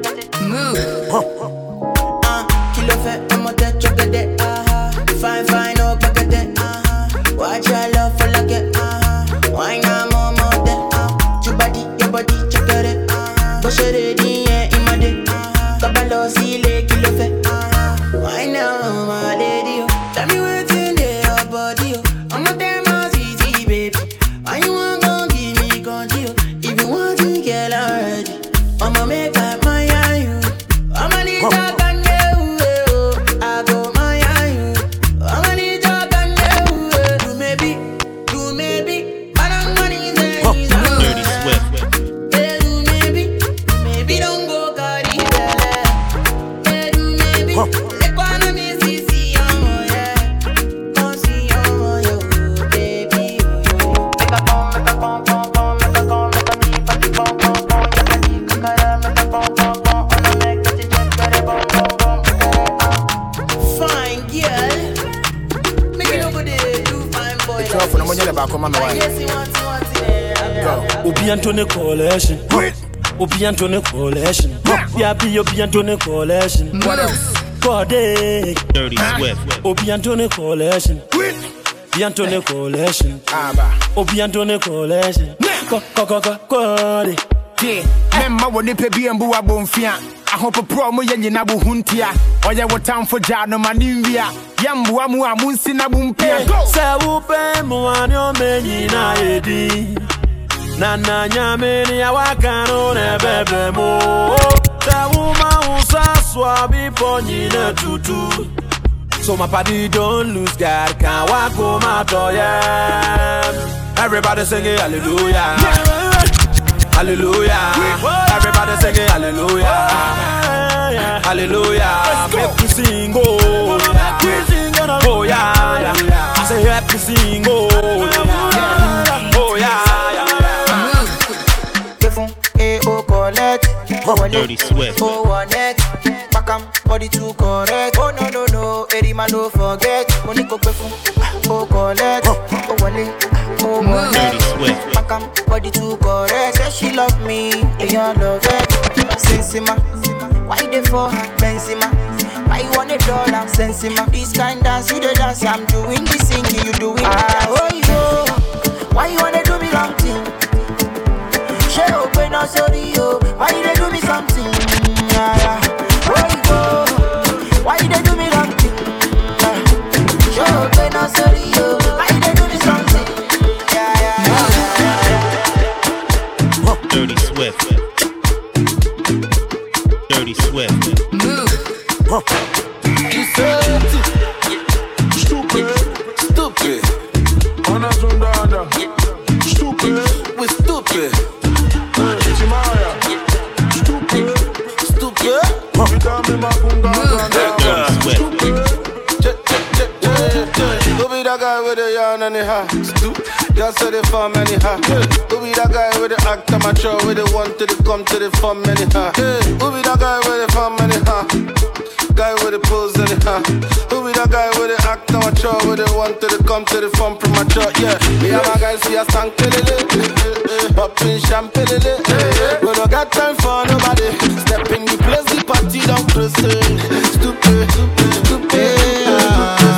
Antony 71.51 71.67
Coalition. 71.67 72.39
Quit. 72.47 72.73
Obi 73.19 73.45
Antony 73.45 73.81
Coalition. 73.81 74.51
BRB 74.63 75.37
Obi 75.37 75.61
Antony 75.61 75.97
Coalition. 75.97 76.79
What 76.79 76.97
else? 76.99 77.33
Corday. 77.61 78.53
Dirty 78.71 78.95
Swift. 78.95 79.65
Obi 79.65 79.91
Antony 79.91 80.29
Coalition. 80.29 81.01
Quit. 81.11 81.35
Obi 81.93 82.03
Antony 82.05 82.41
Coalition. 82.41 83.21
Obi 83.97 84.21
Antony 84.21 84.59
Coalition. 84.59 85.35
Go 85.69 85.81
Mema 87.61 88.47
wɔ 88.49 88.63
nipa 88.65 88.89
bi 88.89 89.09
mbu 89.13 89.33
abɔmfia 89.37 89.93
ahopoprɔ 90.33 90.91
mu 90.93 91.01
yɛ 91.03 91.15
nyina 91.19 91.45
bo 91.45 91.59
ho 91.59 91.73
ntia 91.75 92.07
ɔyɛ 92.41 92.71
wo 92.71 92.77
tamfo 92.79 93.19
gyaa 93.19 93.45
no 93.47 93.59
ma 93.59 93.71
ne 93.73 94.01
nwia 94.01 94.25
yɛmboa 94.57 95.07
mu 95.09 95.23
a 95.23 95.35
monsi 95.35 95.73
na 95.75 95.87
bompia 95.87 96.39
Se 96.65 96.79
wopɛ 97.05 97.61
mmoa 97.61 98.03
anio 98.03 98.33
ɔmɛ 98.33 98.61
nyinaa 98.63 99.17
edi 99.21 100.20
na 100.81 100.97
nna 100.97 101.27
nyame 101.27 101.83
ne 101.87 101.95
yɛwaka 102.01 102.53
no 102.67 102.93
bebe 103.23 103.61
mo. 103.77 103.89
The 104.87 104.99
woman 105.13 105.57
who 105.65 105.75
sa 105.91 106.03
soa 106.29 106.55
bepɔ 106.71 107.09
nyina 107.27 107.63
tutu. 107.79 108.19
So 109.21 109.31
my 109.37 109.45
party 109.45 109.87
don't 109.89 110.33
lose 110.33 110.55
God 110.57 110.97
can't 110.99 111.29
walk 111.29 111.51
home 111.53 111.83
out 111.83 112.11
of 112.11 112.33
yeah. 112.33 114.03
Everybody 114.03 114.43
sing 114.43 114.65
it, 114.65 114.79
hallelujah. 114.79 115.55
Hallelujah. 116.97 117.63
Everybody 118.35 118.73
sing 118.81 118.95
it, 119.03 119.09
hallelujah. 119.11 119.77
Hallelujah. 121.27 121.93
Make 122.33 122.55
me 122.59 122.67
sing, 122.67 123.13
oh 123.15 123.77
yeah 125.27 125.93
I 126.35 126.37
say, 126.47 126.63
help 126.63 126.91
me 126.91 126.97
sing, 126.97 127.45
oh 127.47 127.69
collect. 134.15 134.33
Dirty 134.33 134.55
Swift. 134.57 134.99
Oh 135.01 135.23
one 135.23 135.49
neck. 135.49 135.77
Back 136.31 136.49
am 136.49 136.63
body 136.85 137.07
too 137.07 137.33
correct. 137.33 137.97
Oh 137.99 138.11
no 138.19 138.29
no 138.29 138.45
no, 138.51 138.87
Eddie 138.93 139.13
man 139.13 139.29
don't 139.29 139.51
forget. 139.51 140.09
Money 140.25 140.43
go 140.43 140.57
pay 140.57 140.71
fun. 140.71 140.91
Oh. 141.47 141.61
oh 141.61 141.65
collect. 141.65 142.25
Oh 142.27 142.75
wale. 142.81 143.13
Oh 143.61 143.81
one 143.81 144.11
neck. 144.13 144.33
Dirty 144.33 144.43
Swift. 144.55 144.93
Back 144.93 145.11
am 145.11 145.45
body 145.47 145.71
too 145.71 145.97
correct. 145.97 146.57
Say 146.57 146.69
she 146.71 146.95
love 146.95 147.19
me, 147.25 147.51
and 147.79 147.91
you 147.91 147.97
love 147.99 148.41
it. 148.43 148.69
Sensima. 149.19 149.77
Why 150.47 150.65
they 150.67 150.81
for 150.83 151.09
Benzema? 151.39 151.87
Why 152.47 152.61
you 152.61 152.71
want 152.71 152.91
a 152.91 152.97
dollar? 152.99 153.45
Sensima. 153.47 154.09
This 154.11 154.33
kind 154.33 154.61
dance 154.63 154.91
you 154.91 154.99
the 154.99 155.13
dance. 155.13 155.43
I'm 155.45 155.65
doing 155.67 156.03
the 156.03 156.17
singing, 156.25 156.65
you 156.65 156.73
doing 156.73 156.95
the 156.95 157.01
dance. 157.03 157.45
Ah, 157.47 157.47
oh 157.47 157.69
yo. 157.87 158.91
Why 158.93 159.07
you 159.07 159.17
wanna 159.19 159.43
do 159.43 159.57
me 159.59 159.69
wrong 159.71 159.93
thing? 159.95 160.19
She 161.69 161.81
open 161.93 162.33
up 162.35 162.49
sorry 162.49 162.91
yo. 162.91 163.20
You 182.11 182.17
said 182.19 183.81
stupid, 185.15 185.71
stupid. 186.19 186.83
On 187.71 187.85
a 187.85 187.89
zundada, 187.95 188.67
stupid. 189.47 189.95
We 190.37 190.45
stupid. 190.49 191.11
Timaya, 192.35 192.91
stupid, 193.71 194.27
stupid. 194.83 195.41
Vitami 195.87 196.35
mafunga 196.35 196.91
Who 200.97 201.07
be 201.07 201.23
that 201.23 201.39
guy 201.39 201.61
with 201.61 201.77
the 201.77 201.93
yarn 201.93 202.23
and 202.23 202.35
the 202.35 202.43
hat? 202.43 202.69
Just 203.55 203.79
say 203.79 203.89
the 203.89 204.05
farm 204.07 204.35
anyhow. 204.35 204.75
Who 205.29 205.39
be 205.39 205.53
that 205.53 205.71
guy 205.71 205.97
with 205.97 206.11
the 206.11 206.27
act 206.27 206.51
amateur 206.51 207.05
with 207.07 207.15
the 207.15 207.31
one 207.33 207.57
to 207.57 207.65
the 207.65 207.81
come 207.85 208.03
to 208.03 208.19
the 208.19 208.29
farm 208.31 208.65
anyhow? 208.65 209.13
Who 209.13 209.71
be 209.71 209.81
that 209.83 209.97
guy 209.97 210.17
with 210.27 210.45
the 210.45 210.51
farm 210.51 210.75
anyhow? 210.81 211.80
Guy 212.21 212.35
with 212.45 212.53
the 212.53 212.59
pose 212.69 212.93
anyhow. 213.01 213.41
Who 213.89 214.05
be 214.05 214.13
that 214.13 214.29
guy 214.29 214.45
with 214.53 214.69
the 214.69 214.77
act 214.85 215.09
amateur 215.09 215.57
with 215.65 215.81
the 215.81 215.89
one 215.97 216.13
to 216.21 216.27
the 216.29 216.37
come 216.45 216.63
to 216.65 216.77
the 216.77 216.89
farm 216.93 217.17
premature? 217.17 217.65
Yeah, 217.81 217.97
me 218.21 218.29
and 218.29 218.45
my 218.45 218.61
guys 218.61 218.77
see 218.85 218.93
a 218.93 219.01
stank 219.09 219.33
pilly 219.41 219.57
Popping 220.77 221.17
champagne 221.17 221.81
We 222.61 222.69
don't 222.77 222.91
got 222.93 223.09
time 223.09 223.33
for 223.41 223.65
nobody. 223.65 224.13
Step 224.37 224.69
in 224.69 224.85
the 224.85 225.01
place, 225.01 225.25
the 225.33 225.41
party 225.49 225.81
don't 225.89 226.05
close. 226.13 226.29
Stupid, 227.17 227.65
stupid, 227.73 228.13
stupid. 228.21 229.01
Dirty 229.01 229.70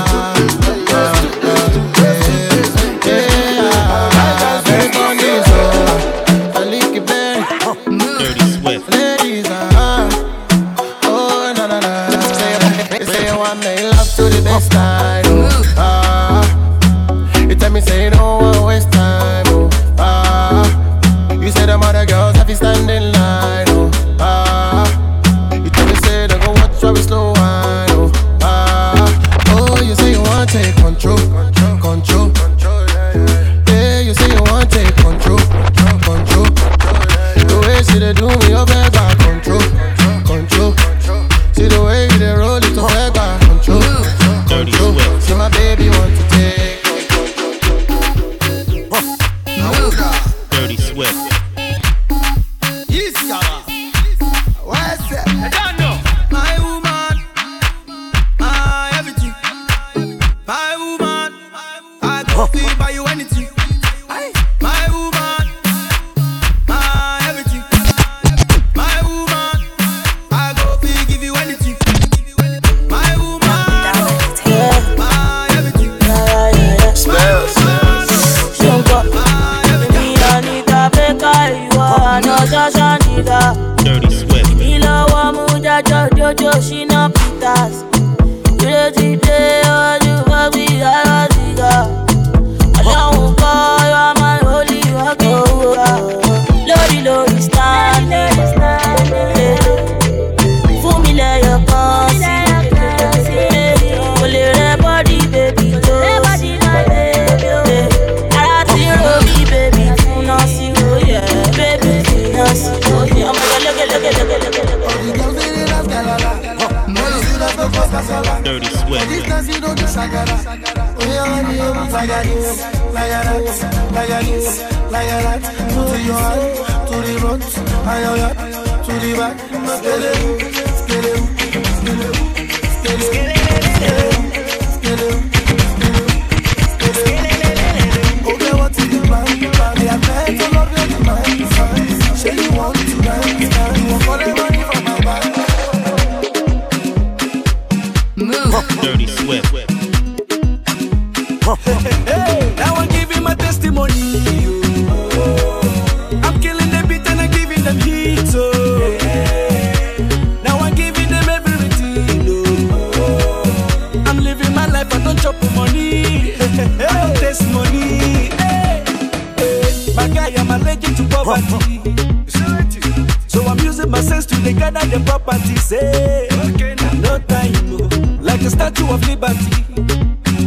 of 178.93 179.07
liberty. 179.07 179.49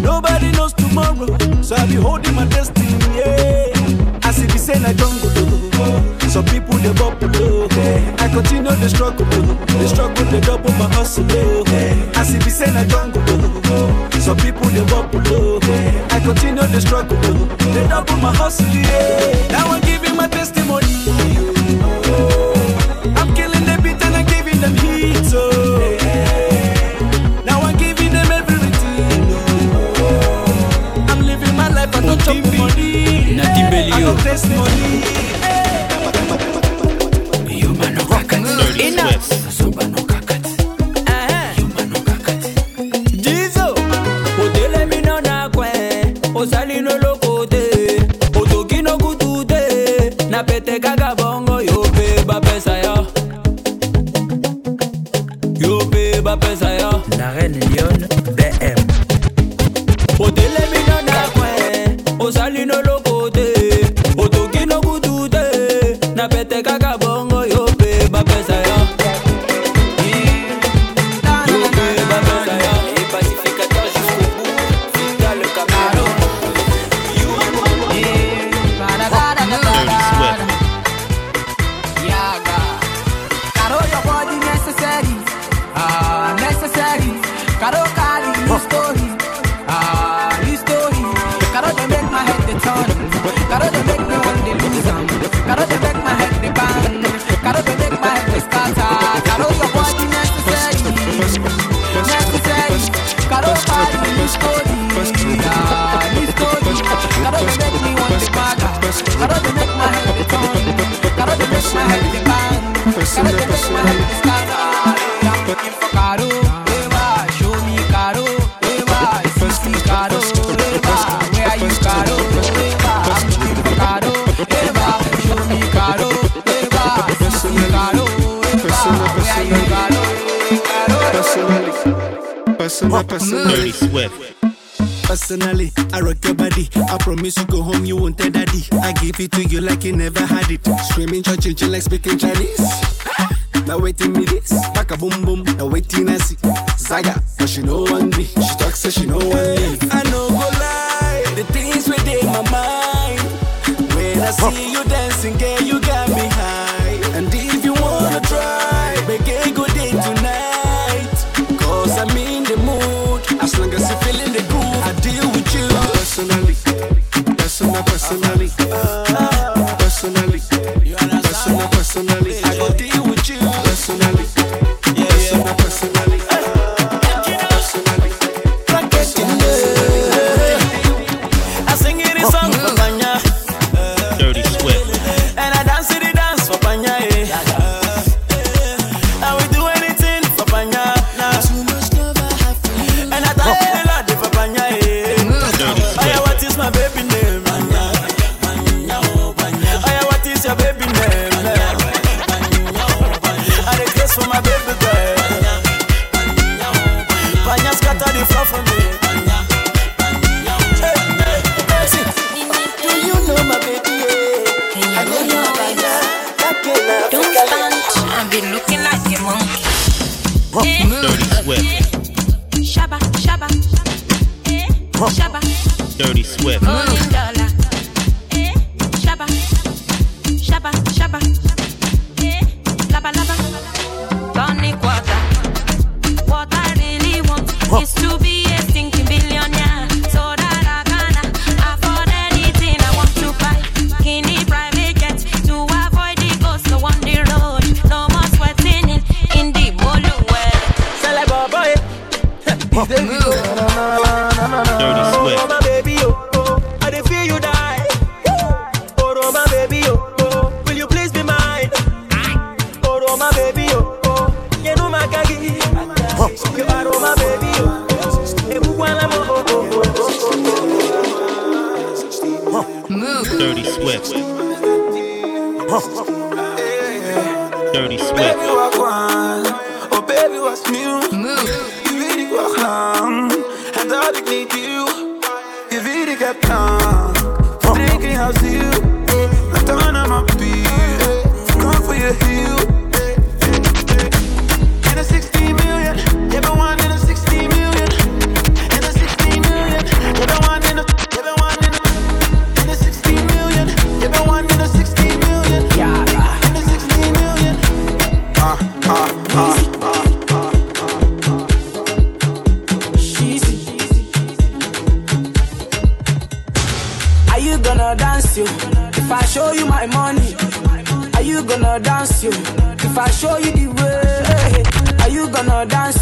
Nobody 0.01 0.53
knows 0.53 0.73
tomorrow, 0.73 1.27
so 1.63 1.75
I 1.75 1.87
be 1.87 1.95
holding 1.95 2.35
my 2.35 2.47
destiny. 2.47 2.87
Yeah. 3.15 3.75
As 4.23 4.39
it 4.41 4.55
is 4.55 4.69
in 4.69 4.85
a 4.85 4.95
jungle, 4.95 5.31
some 6.31 6.45
people 6.45 6.79
they 6.79 6.93
bubble. 6.95 7.67
I 8.23 8.29
continue 8.29 8.71
the 8.71 8.89
struggle, 8.89 9.27
the 9.27 9.89
struggle 9.89 10.25
they 10.27 10.41
double 10.41 10.73
my 10.73 10.87
hustle. 10.95 11.27
As 12.17 12.35
it 12.35 12.47
is 12.47 12.61
in 12.61 12.77
a 12.77 12.87
jungle, 12.87 13.23
some 14.21 14.37
people 14.37 14.67
they 14.71 14.85
bubble. 14.87 15.59
I 16.11 16.21
continue 16.21 16.67
the 16.67 16.81
struggle, 16.81 17.19
they 17.75 17.87
double 17.89 18.17
my 18.19 18.33
hustle. 18.35 18.67
Yeah. 18.67 19.49
Now 19.51 19.73
I'm 19.73 19.81
giving 19.81 20.17
my 20.17 20.29
testimony. 20.29 20.87
you. 34.07 34.17
Testimony. 34.23 35.03
Human 37.49 37.97
rock 38.09 38.33
and 38.33 38.45
dirty 38.45 38.91
swift. 38.93 39.36
Dirty 133.49 133.71
Swift. 133.71 134.35
Personally, 135.05 135.73
I 135.93 136.01
rock 136.01 136.25
your 136.25 136.35
body. 136.35 136.69
I 136.91 136.99
promise 136.99 137.37
you 137.39 137.47
go 137.47 137.63
home, 137.63 137.85
you 137.85 137.97
won't 137.97 138.19
tell 138.19 138.31
daddy. 138.31 138.67
I 138.83 138.93
give 138.93 139.21
it 139.21 139.31
to 139.33 139.45
you 139.45 139.61
like 139.61 139.85
you 139.85 139.95
never 139.95 140.21
had 140.27 140.51
it. 140.51 140.67
Screaming 140.91 141.23
chill 141.23 141.71
like 141.71 141.83
speaking 141.83 142.19
Chinese. 142.19 142.59
Now 143.67 143.79
waiting 143.79 144.13
me 144.13 144.25
this, 144.25 144.51
back 144.75 144.91
a 144.91 144.97
boom 144.97 145.25
boom. 145.25 145.43
Now 145.57 145.67
waiting 145.67 146.09
I 146.09 146.19
see 146.19 146.37
Zaga, 146.77 147.23
but 147.39 147.49
she 147.49 147.63
know 147.63 147.83
one 147.83 148.11
me. 148.11 148.25
She 148.25 148.55
talks 148.59 148.81
so 148.81 148.91
she 148.91 149.07
know 149.07 149.19
one 149.19 149.29
me. 149.29 149.79
I 149.93 150.03
know 150.11 150.29
go 150.29 150.49
lie, 150.59 151.25
the 151.37 151.45
things 151.53 151.89
within 151.89 152.27
my 152.27 152.43
mind. 152.51 153.21
When 153.95 154.21
I 154.21 154.31
see 154.33 154.73
you 154.73 154.85
dancing, 154.85 155.37
girl, 155.39 155.63
you 155.63 155.81
Don't 217.11 218.53
looking 218.53 218.83
like 218.83 219.07
a 219.07 219.19
monkey. 219.23 219.63
Dirty 221.01 221.25
Swift. 221.43 221.65
Shabba, 222.61 222.99
shabba. 223.23 223.49
Dirty 225.99 226.23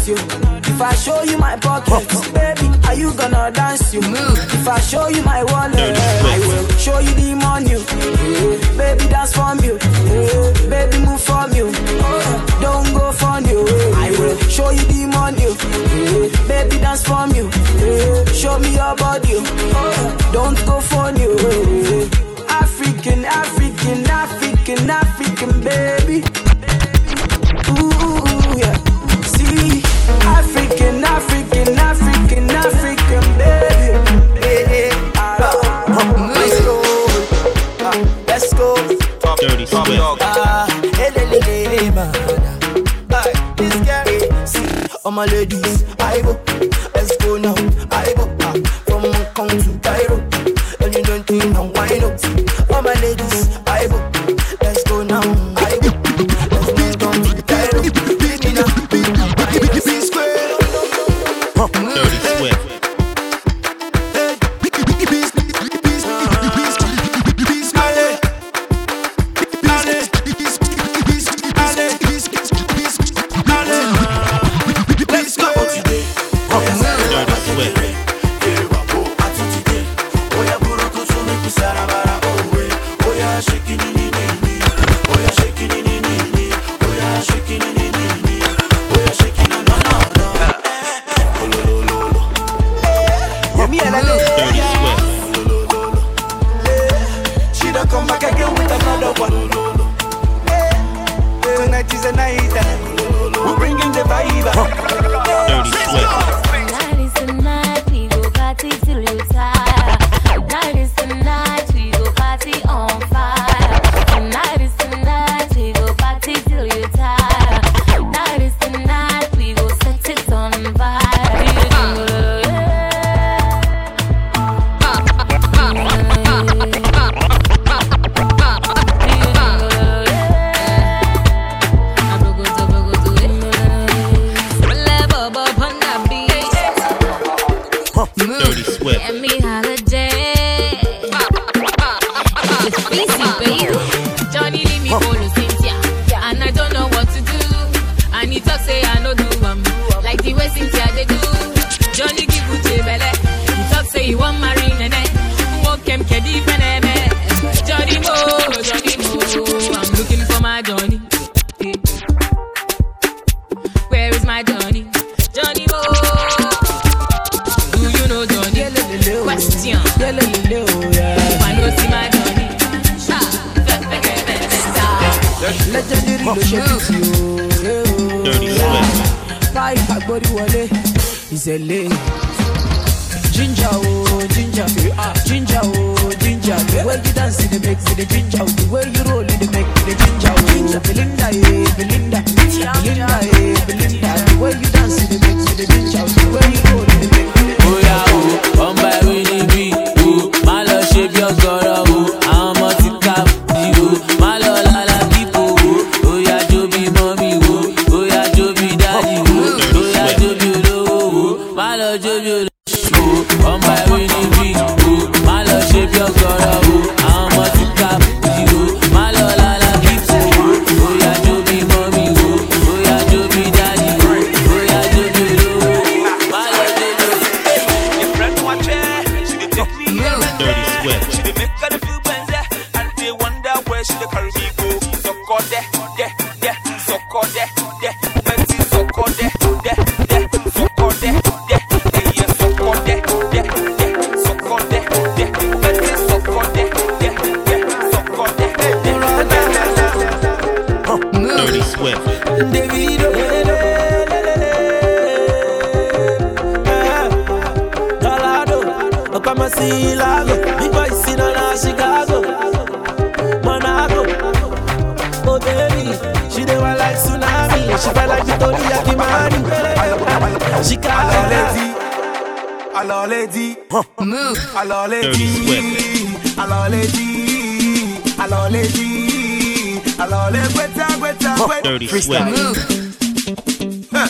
dance 0.05 0.07
you? 0.07 0.37
If 0.73 0.81
I 0.81 0.93
show 0.95 1.23
you 1.23 1.37
my 1.37 1.55
pockets, 1.57 2.31
baby, 2.31 2.69
are 2.85 2.95
you 2.95 3.13
gonna 3.13 3.51
dance 3.51 3.93
you? 3.93 4.01
move. 4.01 4.37
If 4.53 4.67
I 4.67 4.79
show 4.79 5.07
you 5.07 5.23
my 5.23 5.43
wallet, 5.43 5.77
I 5.77 6.39
will 6.39 6.67
show 6.77 6.99
you 6.99 7.13
the 7.13 7.35
money. 7.35 7.75
Mm-hmm. 7.75 8.77
Baby, 8.77 9.07
dance 9.09 9.33
from 9.33 9.57
mm-hmm. 9.59 10.63
you. 10.63 10.69
Baby, 10.69 10.97
move 11.05 11.21
from 11.21 11.51
mm-hmm. 11.51 11.55
you. 11.55 12.61
Don't 12.61 12.93
go 12.93 13.11
from 13.11 13.45
you. 13.45 13.65
I 13.95 14.11
will 14.11 14.37
show 14.49 14.69
you 14.71 14.85
the 14.85 15.05
money. 15.07 15.49
Baby, 16.47 16.77
dance 16.81 17.03
from 17.03 17.31
you. 17.31 17.49
Show 18.33 18.59
me 18.59 18.73
your 18.73 18.95
body. 18.95 19.41
Don't 20.31 20.57
go 20.65 20.81
from 20.81 21.17
you. 21.17 21.35
African, 22.49 23.25
African, 23.25 24.05
African, 24.09 24.89
African, 24.89 25.61
baby. 25.61 26.44
all 45.05 45.11
my 45.11 45.25
ladies, 45.25 45.83
I 45.99 46.19
go, 46.21 46.33
let's 46.95 47.15
go 47.17 47.37
now. 47.37 47.74
Dirty 281.65 281.87
Freestyle. 281.87 282.29
Swift. 282.29 282.69
Move. 283.81 283.87
Huh. 283.91 284.07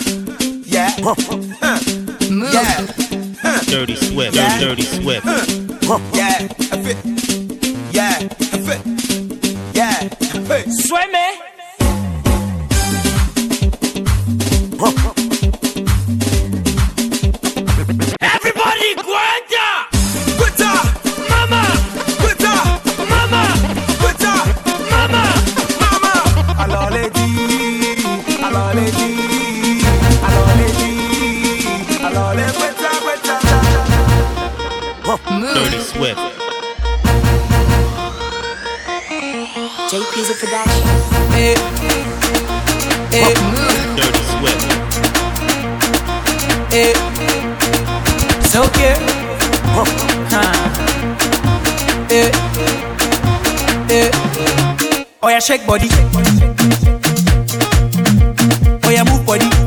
Yeah. 0.66 0.91
Huh. 0.99 1.80
Move. 2.30 2.53
Yeah. 2.53 3.62
Dirty 3.70 3.95
Swift. 3.95 4.36
Yeah. 4.36 4.60
Dirty 4.60 4.84
Swift. 4.84 5.26
Yeah. 6.14 6.64
Hey. 43.16 43.34
Dirty 43.95 44.24
Swift. 44.28 44.59
Hey. 46.70 46.91
It's 48.43 48.55
okay. 48.57 48.95
Huh. 49.72 50.45
Hey. 52.09 52.30
Hey. 53.88 54.09
Oh 55.24 55.30
yeah, 55.30 55.39
shake 55.39 55.66
body. 55.66 55.88
Oh 58.84 58.89
yeah, 58.91 59.05
move 59.05 59.26
body. 59.26 59.64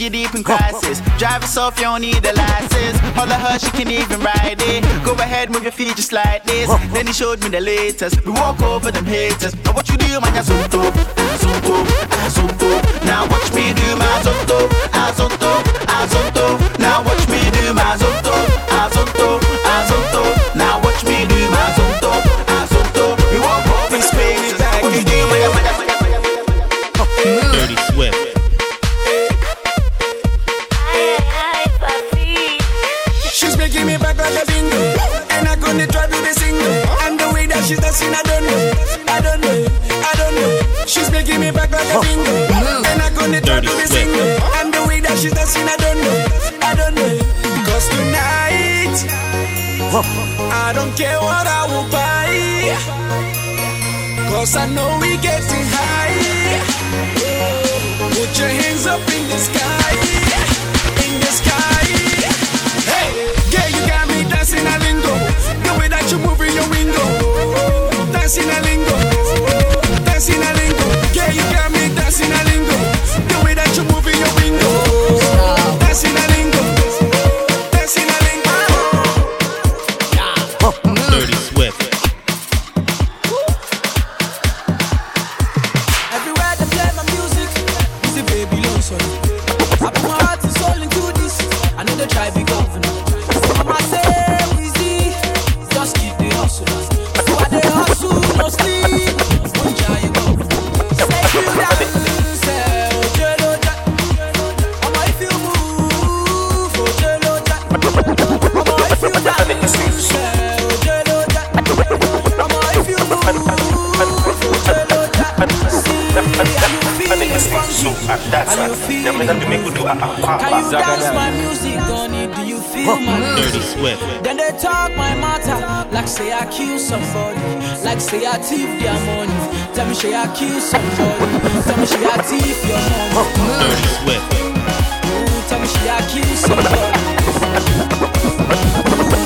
you 0.00 0.10
deep 0.10 0.34
in 0.34 0.42
crisis. 0.42 1.00
Drive 1.18 1.42
yourself, 1.42 1.76
you 1.78 1.84
don't 1.84 2.00
need 2.00 2.24
a 2.24 2.32
license. 2.32 2.98
Holler 3.14 3.34
her, 3.34 3.58
she 3.58 3.70
can 3.70 3.90
even 3.90 4.20
ride 4.20 4.56
it. 4.58 5.04
Go 5.04 5.12
ahead, 5.14 5.50
move 5.50 5.62
your 5.62 5.72
feet 5.72 5.96
just 5.96 6.12
like 6.12 6.44
this. 6.44 6.68
Then 6.92 7.06
he 7.06 7.12
showed 7.12 7.42
me 7.42 7.50
the 7.50 7.60
latest. 7.60 8.24
We 8.24 8.32
walk 8.32 8.60
over 8.62 8.90
them 8.90 9.04
haters. 9.04 9.54
Now 9.64 9.72
what 9.72 9.88
you 9.90 9.96
do, 9.98 10.20
man, 10.20 10.34
you're 10.34 10.42
so 10.42 10.66
dope, 10.68 10.94
so 11.38 11.60
dope. 11.60 11.99
T-shirt. 130.50 130.82
Tell 131.64 131.76
me 131.78 131.86
she 131.86 131.96
got 131.98 132.24
tell 135.48 135.60
me 135.60 135.66
she 135.66 135.78
got 135.86 136.08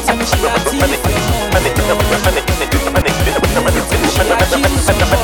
tell 0.04 0.16
me 0.16 0.24
she 0.26 0.36
teeth, 4.52 4.86
tell 4.86 4.96
me 4.96 5.06
she. 5.06 5.23